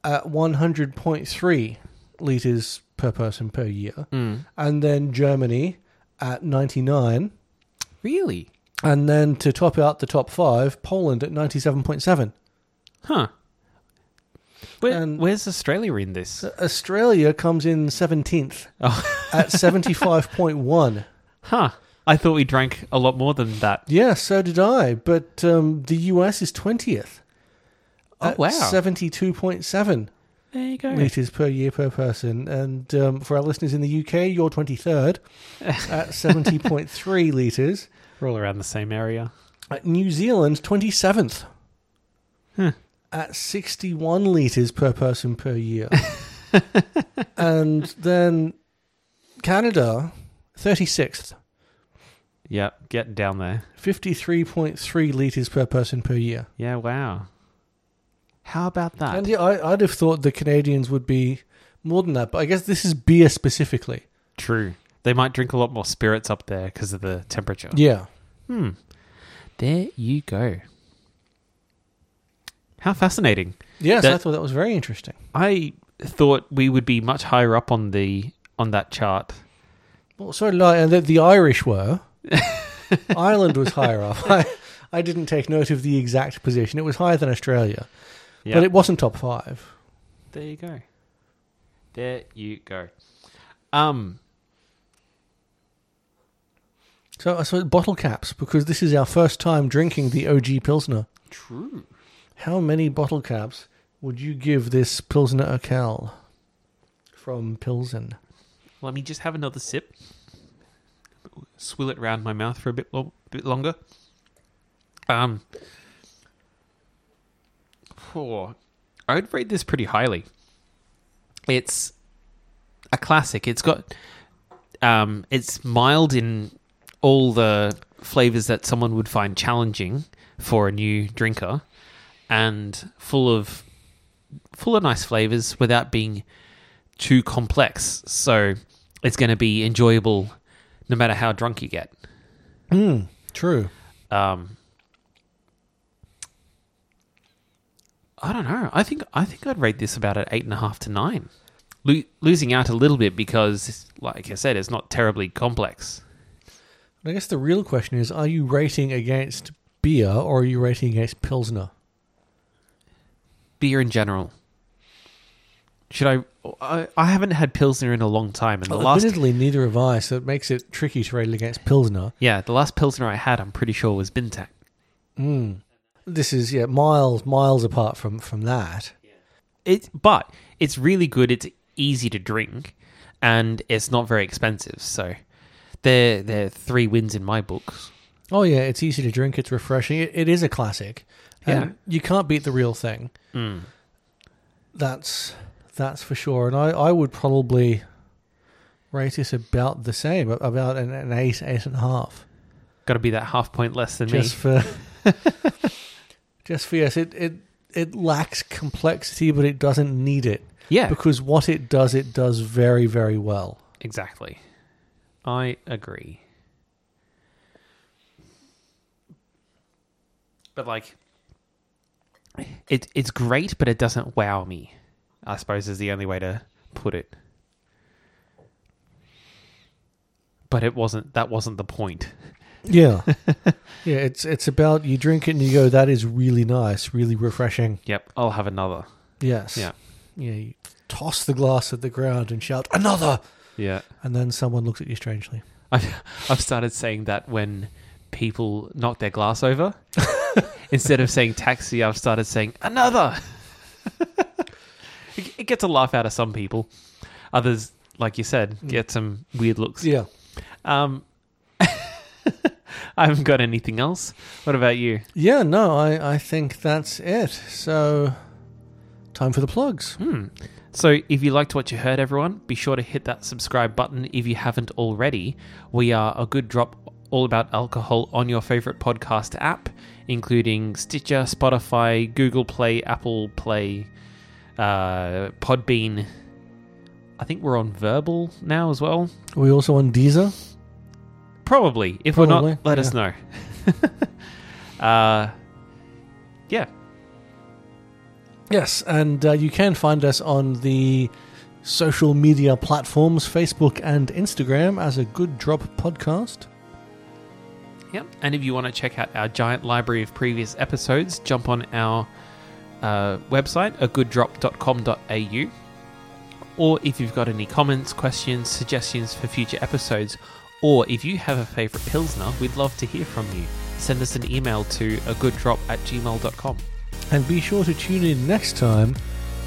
at 0.04 0.26
100.3 0.28 1.78
liters 2.20 2.80
per 2.96 3.10
person 3.12 3.50
per 3.50 3.64
year, 3.64 4.06
Mm. 4.12 4.44
and 4.56 4.82
then 4.82 5.12
Germany 5.12 5.78
at 6.20 6.44
99, 6.44 7.30
Really? 8.02 8.48
and 8.84 9.08
then 9.08 9.34
to 9.36 9.52
top 9.52 9.78
out 9.78 9.98
the 9.98 10.06
top 10.06 10.30
five, 10.30 10.80
Poland 10.82 11.24
at 11.24 11.32
97.7. 11.32 12.32
Huh. 13.04 13.28
Where, 14.80 15.02
And- 15.02 15.18
where's 15.18 15.46
Australia 15.48 15.94
in 15.96 16.12
this? 16.12 16.44
Australia 16.44 17.32
comes 17.34 17.66
in 17.66 17.86
17th 17.88 18.66
Oh, 18.80 19.02
at 19.32 19.48
75.1. 19.48 21.04
huh. 21.42 21.70
I 22.04 22.16
thought 22.16 22.32
we 22.32 22.42
drank 22.44 22.86
a 22.90 22.98
lot 22.98 23.16
more 23.16 23.32
than 23.32 23.60
that. 23.60 23.84
Yeah, 23.86 24.14
so 24.14 24.42
did 24.42 24.58
I. 24.58 24.94
But 24.94 25.44
um, 25.44 25.82
the 25.82 25.94
US 25.96 26.42
is 26.42 26.50
20th. 26.52 27.20
Oh, 28.20 28.30
at 28.30 28.38
wow. 28.38 28.48
72.7 28.50 30.08
There 30.52 30.62
you 30.64 30.78
go. 30.78 30.90
litres 30.90 31.30
per 31.30 31.46
year 31.46 31.70
per 31.70 31.90
person. 31.90 32.48
And 32.48 32.92
um, 32.96 33.20
for 33.20 33.36
our 33.36 33.42
listeners 33.44 33.72
in 33.72 33.82
the 33.82 34.00
UK, 34.00 34.34
you're 34.34 34.50
23rd 34.50 35.18
at 35.60 36.08
70.3 36.08 37.32
litres. 37.32 37.88
We're 38.18 38.28
all 38.30 38.36
around 38.38 38.58
the 38.58 38.64
same 38.64 38.90
area. 38.90 39.30
At 39.70 39.86
New 39.86 40.10
Zealand, 40.10 40.60
27th 40.62 41.44
Huh. 42.56 42.72
At 43.12 43.36
61 43.36 44.24
litres 44.24 44.70
per 44.72 44.92
person 44.92 45.36
per 45.36 45.54
year. 45.54 45.88
and 47.36 47.84
then 47.98 48.54
Canada, 49.42 50.12
36th. 50.58 51.34
Yeah, 52.48 52.70
getting 52.88 53.14
down 53.14 53.38
there. 53.38 53.64
53.3 53.80 55.14
litres 55.14 55.48
per 55.48 55.66
person 55.66 56.02
per 56.02 56.14
year. 56.14 56.46
Yeah, 56.56 56.76
wow. 56.76 57.26
How 58.42 58.66
about 58.66 58.98
that? 58.98 59.16
And 59.16 59.26
yeah, 59.26 59.40
I, 59.40 59.72
I'd 59.72 59.80
have 59.80 59.92
thought 59.92 60.22
the 60.22 60.32
Canadians 60.32 60.90
would 60.90 61.06
be 61.06 61.40
more 61.82 62.02
than 62.02 62.12
that, 62.14 62.32
but 62.32 62.38
I 62.38 62.44
guess 62.44 62.62
this 62.62 62.84
is 62.84 62.94
beer 62.94 63.28
specifically. 63.28 64.02
True. 64.36 64.74
They 65.02 65.12
might 65.12 65.32
drink 65.32 65.52
a 65.52 65.56
lot 65.56 65.72
more 65.72 65.84
spirits 65.84 66.30
up 66.30 66.46
there 66.46 66.66
because 66.66 66.92
of 66.92 67.00
the 67.00 67.24
temperature. 67.28 67.70
Yeah. 67.74 68.06
Hmm. 68.46 68.70
There 69.58 69.88
you 69.96 70.22
go. 70.22 70.60
How 72.82 72.92
fascinating. 72.92 73.54
Yes, 73.80 74.02
That- 74.02 74.14
I 74.14 74.18
thought 74.18 74.32
that 74.32 74.42
was 74.42 74.52
very 74.52 74.74
interesting. 74.74 75.14
I 75.34 75.72
thought 76.00 76.46
we 76.50 76.68
would 76.68 76.84
be 76.84 77.00
much 77.00 77.22
higher 77.24 77.54
up 77.56 77.70
on 77.72 77.90
the 77.92 78.30
on 78.58 78.70
that 78.72 78.90
chart. 78.90 79.32
Well, 80.18 80.32
so 80.32 80.46
I, 80.48 80.76
and 80.76 80.92
the, 80.92 81.00
the 81.00 81.18
Irish 81.18 81.64
were. 81.64 82.00
Ireland 83.16 83.56
was 83.56 83.70
higher 83.70 84.02
up. 84.02 84.16
I, 84.30 84.44
I 84.92 85.00
didn't 85.02 85.26
take 85.26 85.48
note 85.48 85.70
of 85.70 85.82
the 85.82 85.96
exact 85.96 86.42
position. 86.42 86.78
It 86.78 86.82
was 86.84 86.96
higher 86.96 87.16
than 87.16 87.28
Australia, 87.28 87.86
Yeah. 88.44 88.54
but 88.54 88.62
it 88.64 88.70
wasn't 88.72 88.98
top 88.98 89.16
five. 89.16 89.64
There 90.32 90.42
you 90.42 90.56
go. 90.56 90.80
There 91.94 92.22
you 92.34 92.58
go. 92.64 92.88
Um, 93.72 94.18
So 97.18 97.38
I 97.38 97.44
suppose 97.44 97.64
bottle 97.64 97.94
caps, 97.94 98.32
because 98.32 98.64
this 98.64 98.82
is 98.82 98.92
our 98.94 99.06
first 99.06 99.38
time 99.38 99.68
drinking 99.68 100.10
the 100.10 100.26
OG 100.26 100.64
Pilsner. 100.64 101.06
true. 101.30 101.84
How 102.36 102.60
many 102.60 102.88
bottle 102.88 103.20
caps 103.20 103.68
would 104.00 104.20
you 104.20 104.34
give 104.34 104.70
this 104.70 105.00
Pilsner 105.00 105.44
Urquell 105.44 106.12
from 107.14 107.56
Pilsen? 107.56 108.14
Let 108.80 108.94
me 108.94 109.02
just 109.02 109.20
have 109.20 109.34
another 109.34 109.60
sip. 109.60 109.94
Swill 111.56 111.90
it 111.90 111.98
round 111.98 112.24
my 112.24 112.32
mouth 112.32 112.58
for 112.58 112.70
a 112.70 112.72
bit 112.72 112.88
lo- 112.92 113.12
bit 113.30 113.44
longer. 113.44 113.74
Um, 115.08 115.42
oh, 118.14 118.54
I 119.08 119.14
would 119.14 119.32
rate 119.32 119.48
this 119.48 119.62
pretty 119.62 119.84
highly. 119.84 120.24
It's 121.48 121.92
a 122.92 122.98
classic. 122.98 123.46
It's 123.46 123.62
got 123.62 123.94
um, 124.80 125.24
it's 125.30 125.64
mild 125.64 126.12
in 126.12 126.50
all 127.00 127.32
the 127.32 127.76
flavors 128.00 128.48
that 128.48 128.66
someone 128.66 128.94
would 128.96 129.08
find 129.08 129.36
challenging 129.36 130.04
for 130.38 130.68
a 130.68 130.72
new 130.72 131.08
drinker, 131.08 131.62
and 132.32 132.90
full 132.96 133.28
of 133.30 133.62
full 134.56 134.74
of 134.74 134.82
nice 134.82 135.04
flavors 135.04 135.60
without 135.60 135.92
being 135.92 136.22
too 136.96 137.22
complex. 137.22 138.02
So 138.06 138.54
it's 139.02 139.16
going 139.16 139.28
to 139.28 139.36
be 139.36 139.64
enjoyable 139.64 140.30
no 140.88 140.96
matter 140.96 141.12
how 141.12 141.32
drunk 141.32 141.60
you 141.60 141.68
get. 141.68 141.92
Mm, 142.70 143.08
true. 143.34 143.68
Um, 144.10 144.56
I 148.22 148.32
don't 148.32 148.44
know. 148.44 148.70
I 148.72 148.82
think 148.82 149.04
I 149.12 149.26
think 149.26 149.46
I'd 149.46 149.58
rate 149.58 149.78
this 149.78 149.94
about 149.98 150.16
at 150.16 150.28
eight 150.32 150.44
and 150.44 150.54
a 150.54 150.56
half 150.56 150.78
to 150.80 150.90
nine, 150.90 151.28
Lo- 151.84 152.02
losing 152.22 152.54
out 152.54 152.70
a 152.70 152.74
little 152.74 152.96
bit 152.96 153.14
because, 153.14 153.90
like 154.00 154.30
I 154.30 154.36
said, 154.36 154.56
it's 154.56 154.70
not 154.70 154.88
terribly 154.88 155.28
complex. 155.28 156.00
I 157.04 157.12
guess 157.12 157.26
the 157.26 157.36
real 157.36 157.62
question 157.62 157.98
is: 157.98 158.10
Are 158.10 158.26
you 158.26 158.46
rating 158.46 158.90
against 158.90 159.50
beer 159.82 160.08
or 160.08 160.40
are 160.40 160.44
you 160.46 160.60
rating 160.60 160.92
against 160.92 161.20
Pilsner? 161.20 161.72
Beer 163.62 163.80
in 163.80 163.90
general. 163.90 164.32
Should 165.92 166.08
I? 166.08 166.24
I, 166.60 166.88
I 166.96 167.04
haven't 167.06 167.30
had 167.30 167.54
pilsner 167.54 167.92
in 167.92 168.02
a 168.02 168.08
long 168.08 168.32
time, 168.32 168.60
and 168.60 168.68
the 168.68 168.76
last 168.76 169.04
admittedly, 169.04 169.32
neither 169.32 169.62
have 169.62 169.76
I, 169.76 170.00
so 170.00 170.16
it 170.16 170.26
makes 170.26 170.50
it 170.50 170.72
tricky 170.72 171.04
to 171.04 171.16
rate 171.16 171.28
it 171.28 171.34
against 171.34 171.64
Pilsner. 171.64 172.12
yeah, 172.18 172.40
the 172.40 172.52
last 172.52 172.74
pilsner 172.74 173.06
I 173.06 173.14
had, 173.14 173.40
I'm 173.40 173.52
pretty 173.52 173.72
sure 173.72 173.92
was 173.92 174.10
Bintang. 174.10 174.48
Mm. 175.16 175.60
This 176.04 176.32
is 176.32 176.52
yeah 176.52 176.66
miles 176.66 177.24
miles 177.24 177.62
apart 177.62 177.96
from 177.96 178.18
from 178.18 178.42
that. 178.42 178.92
It, 179.64 179.90
but 179.94 180.28
it's 180.58 180.76
really 180.76 181.06
good. 181.06 181.30
It's 181.30 181.46
easy 181.76 182.10
to 182.10 182.18
drink, 182.18 182.74
and 183.22 183.62
it's 183.68 183.92
not 183.92 184.08
very 184.08 184.24
expensive. 184.24 184.82
So, 184.82 185.14
they're 185.82 186.20
they're 186.24 186.48
three 186.48 186.88
wins 186.88 187.14
in 187.14 187.22
my 187.22 187.40
books. 187.40 187.92
Oh 188.32 188.42
yeah, 188.42 188.62
it's 188.62 188.82
easy 188.82 189.02
to 189.04 189.12
drink. 189.12 189.38
It's 189.38 189.52
refreshing. 189.52 190.00
It, 190.00 190.10
it 190.14 190.28
is 190.28 190.42
a 190.42 190.48
classic. 190.48 191.06
And 191.46 191.70
Yeah. 191.70 191.70
you 191.94 192.00
can't 192.00 192.28
beat 192.28 192.44
the 192.44 192.52
real 192.52 192.74
thing. 192.74 193.10
Mm. 193.34 193.60
That's 194.74 195.34
that's 195.76 196.02
for 196.02 196.14
sure. 196.14 196.46
And 196.48 196.56
I, 196.56 196.70
I 196.70 196.92
would 196.92 197.12
probably 197.12 197.82
rate 198.92 199.18
it 199.18 199.32
about 199.32 199.84
the 199.84 199.92
same, 199.92 200.30
about 200.30 200.76
an, 200.76 200.92
an 200.92 201.12
eight, 201.12 201.42
eight 201.42 201.64
and 201.66 201.74
a 201.76 201.80
half. 201.80 202.26
Got 202.86 202.94
to 202.94 202.98
be 203.00 203.10
that 203.10 203.24
half 203.24 203.52
point 203.52 203.74
less 203.74 203.98
than 203.98 204.08
Just 204.08 204.44
me. 204.44 204.60
for 204.60 205.10
just 206.44 206.66
for 206.66 206.76
yes, 206.76 206.96
it, 206.96 207.14
it 207.14 207.32
it 207.74 207.94
lacks 207.94 208.42
complexity, 208.42 209.30
but 209.30 209.44
it 209.44 209.58
doesn't 209.58 209.92
need 210.04 210.26
it. 210.26 210.44
Yeah, 210.68 210.88
because 210.88 211.20
what 211.22 211.48
it 211.48 211.68
does, 211.68 211.94
it 211.94 212.12
does 212.12 212.40
very, 212.40 212.86
very 212.86 213.18
well. 213.18 213.58
exactly. 213.80 214.38
I 215.24 215.56
agree. 215.66 216.20
But 220.54 220.66
like, 220.66 220.96
it 222.68 222.88
it's 222.94 223.10
great, 223.10 223.56
but 223.58 223.68
it 223.68 223.78
doesn't 223.78 224.16
wow 224.16 224.44
me. 224.44 224.74
I 225.24 225.36
suppose 225.36 225.68
is 225.68 225.78
the 225.78 225.92
only 225.92 226.06
way 226.06 226.18
to 226.18 226.42
put 226.74 226.94
it. 226.94 227.14
But 230.50 230.62
it 230.62 230.74
wasn't. 230.74 231.14
That 231.14 231.30
wasn't 231.30 231.56
the 231.56 231.64
point. 231.64 232.12
Yeah, 232.64 233.00
yeah. 233.84 233.96
It's 233.96 234.24
it's 234.24 234.46
about 234.46 234.84
you 234.84 234.96
drink 234.98 235.26
it 235.26 235.32
and 235.32 235.42
you 235.42 235.52
go, 235.52 235.68
that 235.68 235.88
is 235.88 236.04
really 236.06 236.44
nice, 236.44 236.92
really 236.94 237.16
refreshing. 237.16 237.78
Yep, 237.84 238.12
I'll 238.16 238.30
have 238.32 238.46
another. 238.46 238.84
Yes. 239.20 239.56
Yeah. 239.56 239.72
Yeah. 240.16 240.32
You 240.32 240.54
toss 240.88 241.24
the 241.24 241.34
glass 241.34 241.72
at 241.72 241.80
the 241.80 241.88
ground 241.90 242.30
and 242.30 242.42
shout 242.42 242.68
another, 242.72 243.20
Yeah. 243.56 243.80
and 244.02 244.14
then 244.14 244.30
someone 244.30 244.64
looks 244.64 244.80
at 244.80 244.86
you 244.88 244.94
strangely. 244.96 245.42
I've, 245.72 246.02
I've 246.28 246.40
started 246.40 246.72
saying 246.72 247.04
that 247.04 247.28
when 247.30 247.68
people 248.10 248.70
knock 248.74 248.98
their 248.98 249.10
glass 249.10 249.42
over. 249.42 249.74
Instead 250.72 251.00
of 251.00 251.10
saying 251.10 251.34
taxi, 251.34 251.82
I've 251.82 251.96
started 251.96 252.24
saying 252.24 252.54
another. 252.62 253.16
it, 255.16 255.34
it 255.38 255.46
gets 255.46 255.62
a 255.62 255.68
laugh 255.68 255.94
out 255.94 256.06
of 256.06 256.12
some 256.12 256.32
people. 256.32 256.68
Others, 257.32 257.72
like 257.98 258.18
you 258.18 258.24
said, 258.24 258.56
get 258.66 258.90
some 258.90 259.24
weird 259.34 259.58
looks. 259.58 259.84
Yeah. 259.84 260.04
Um, 260.64 261.04
I 262.96 263.06
haven't 263.06 263.24
got 263.24 263.40
anything 263.40 263.80
else. 263.80 264.12
What 264.44 264.56
about 264.56 264.76
you? 264.76 265.00
Yeah. 265.14 265.42
No, 265.42 265.76
I 265.76 266.14
I 266.14 266.18
think 266.18 266.60
that's 266.60 267.00
it. 267.00 267.30
So, 267.30 268.14
time 269.14 269.32
for 269.32 269.40
the 269.40 269.46
plugs. 269.46 269.94
Hmm. 269.94 270.26
So, 270.74 271.00
if 271.08 271.22
you 271.22 271.32
liked 271.32 271.54
what 271.54 271.70
you 271.70 271.78
heard, 271.78 272.00
everyone, 272.00 272.40
be 272.46 272.54
sure 272.54 272.76
to 272.76 272.82
hit 272.82 273.04
that 273.04 273.24
subscribe 273.24 273.76
button 273.76 274.08
if 274.12 274.26
you 274.26 274.34
haven't 274.34 274.70
already. 274.72 275.36
We 275.70 275.92
are 275.92 276.14
a 276.16 276.24
good 276.24 276.48
drop 276.48 276.76
all 277.12 277.24
about 277.24 277.52
alcohol 277.54 278.08
on 278.12 278.28
your 278.28 278.40
favorite 278.40 278.80
podcast 278.80 279.36
app, 279.38 279.68
including 280.08 280.74
Stitcher, 280.74 281.22
Spotify, 281.22 282.12
Google 282.12 282.44
Play, 282.44 282.82
Apple 282.82 283.28
Play, 283.36 283.86
uh, 284.58 285.30
Podbean. 285.40 286.06
I 287.20 287.24
think 287.24 287.42
we're 287.42 287.58
on 287.58 287.72
Verbal 287.72 288.30
now 288.40 288.70
as 288.70 288.80
well. 288.80 289.08
Are 289.36 289.40
we 289.40 289.50
also 289.52 289.76
on 289.76 289.92
Deezer? 289.92 290.34
Probably. 291.44 292.00
If 292.04 292.16
we're 292.16 292.26
not, 292.26 292.64
let 292.64 292.78
us 292.78 292.94
know. 292.94 293.12
uh, 294.80 295.28
yeah. 296.48 296.66
Yes, 298.50 298.82
and 298.82 299.24
uh, 299.24 299.32
you 299.32 299.50
can 299.50 299.74
find 299.74 300.04
us 300.04 300.20
on 300.20 300.54
the 300.54 301.10
social 301.62 302.14
media 302.14 302.56
platforms 302.56 303.28
Facebook 303.28 303.80
and 303.82 304.08
Instagram 304.08 304.82
as 304.82 304.98
a 304.98 305.04
Good 305.04 305.38
Drop 305.38 305.62
podcast. 305.76 306.46
Yep. 307.92 308.06
And 308.22 308.34
if 308.34 308.42
you 308.42 308.54
want 308.54 308.66
to 308.66 308.72
check 308.72 308.98
out 308.98 309.14
our 309.14 309.28
giant 309.28 309.64
library 309.64 310.02
of 310.02 310.14
previous 310.14 310.56
episodes, 310.58 311.18
jump 311.20 311.48
on 311.48 311.66
our 311.72 312.06
uh, 312.82 313.18
website, 313.30 313.76
agooddrop.com.au. 313.78 315.50
Or 316.58 316.78
if 316.82 317.00
you've 317.00 317.14
got 317.14 317.28
any 317.28 317.46
comments, 317.46 317.92
questions, 317.92 318.48
suggestions 318.48 319.14
for 319.14 319.26
future 319.26 319.58
episodes, 319.60 320.16
or 320.62 320.88
if 320.88 321.04
you 321.04 321.18
have 321.18 321.38
a 321.38 321.46
favorite 321.46 321.84
Pilsner, 321.86 322.30
we'd 322.40 322.56
love 322.56 322.76
to 322.78 322.86
hear 322.86 323.04
from 323.04 323.26
you. 323.34 323.44
Send 323.78 324.00
us 324.00 324.16
an 324.16 324.30
email 324.30 324.64
to 324.64 324.96
agooddrop 324.98 325.58
at 325.68 325.78
gmail.com. 325.80 326.56
And 327.10 327.28
be 327.28 327.40
sure 327.40 327.64
to 327.64 327.74
tune 327.74 328.04
in 328.04 328.26
next 328.26 328.56
time 328.56 328.94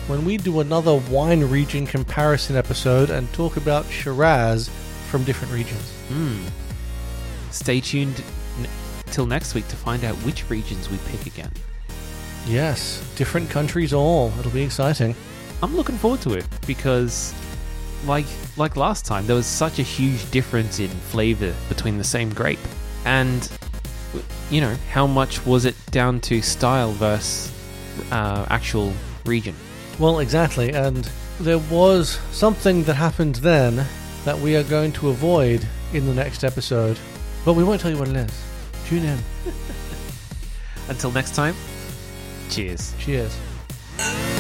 when 0.08 0.26
we 0.26 0.38
do 0.38 0.60
another 0.60 0.96
wine 1.10 1.44
region 1.46 1.88
comparison 1.88 2.56
episode 2.56 3.10
and 3.10 3.32
talk 3.34 3.58
about 3.58 3.86
Shiraz 3.86 4.70
from 5.10 5.24
different 5.24 5.54
regions. 5.54 5.92
Hmm. 6.10 6.65
Stay 7.56 7.80
tuned 7.80 8.22
n- 8.60 8.68
till 9.08 9.26
next 9.26 9.56
week 9.56 9.68
to 9.70 9.76
find 9.76 10.04
out 10.04 10.16
which 10.18 10.50
regions 10.50 10.90
we 10.90 10.98
pick 11.10 11.26
again. 11.26 11.52
Yes, 12.46 13.02
different 13.16 13.50
countries 13.50 13.94
all. 13.94 14.32
It'll 14.40 14.52
be 14.52 14.64
exciting. 14.64 15.16
I'm 15.64 15.76
looking 15.76 15.98
forward 15.98 16.22
to 16.22 16.34
it 16.34 16.46
because, 16.68 17.34
like 18.06 18.26
like 18.58 18.76
last 18.76 19.06
time, 19.06 19.26
there 19.26 19.36
was 19.36 19.48
such 19.48 19.80
a 19.80 19.84
huge 19.84 20.30
difference 20.32 20.80
in 20.80 20.90
flavor 20.90 21.56
between 21.70 21.98
the 21.98 22.04
same 22.04 22.30
grape, 22.34 22.60
and 23.06 23.50
you 24.52 24.62
know 24.62 24.76
how 24.92 25.08
much 25.08 25.46
was 25.46 25.66
it 25.66 25.76
down 25.92 26.20
to 26.22 26.42
style 26.42 26.92
versus 26.92 27.52
uh, 28.12 28.46
actual 28.50 28.94
region. 29.26 29.56
Well, 29.98 30.20
exactly. 30.20 30.72
And 30.72 31.10
there 31.40 31.60
was 31.60 32.20
something 32.32 32.84
that 32.84 32.96
happened 32.96 33.36
then 33.36 33.86
that 34.26 34.38
we 34.40 34.56
are 34.56 34.64
going 34.64 34.92
to 34.94 35.10
avoid 35.10 35.66
in 35.94 36.06
the 36.06 36.14
next 36.14 36.44
episode. 36.44 37.00
But 37.46 37.54
we 37.54 37.64
won't 37.64 37.80
tell 37.80 37.92
you 37.92 37.98
what 37.98 38.08
it 38.08 38.16
is. 38.16 38.44
Tune 38.88 39.04
in. 39.04 39.20
Until 40.90 41.12
next 41.12 41.36
time, 41.36 41.56
cheers. 42.50 42.94
Cheers. 43.00 44.35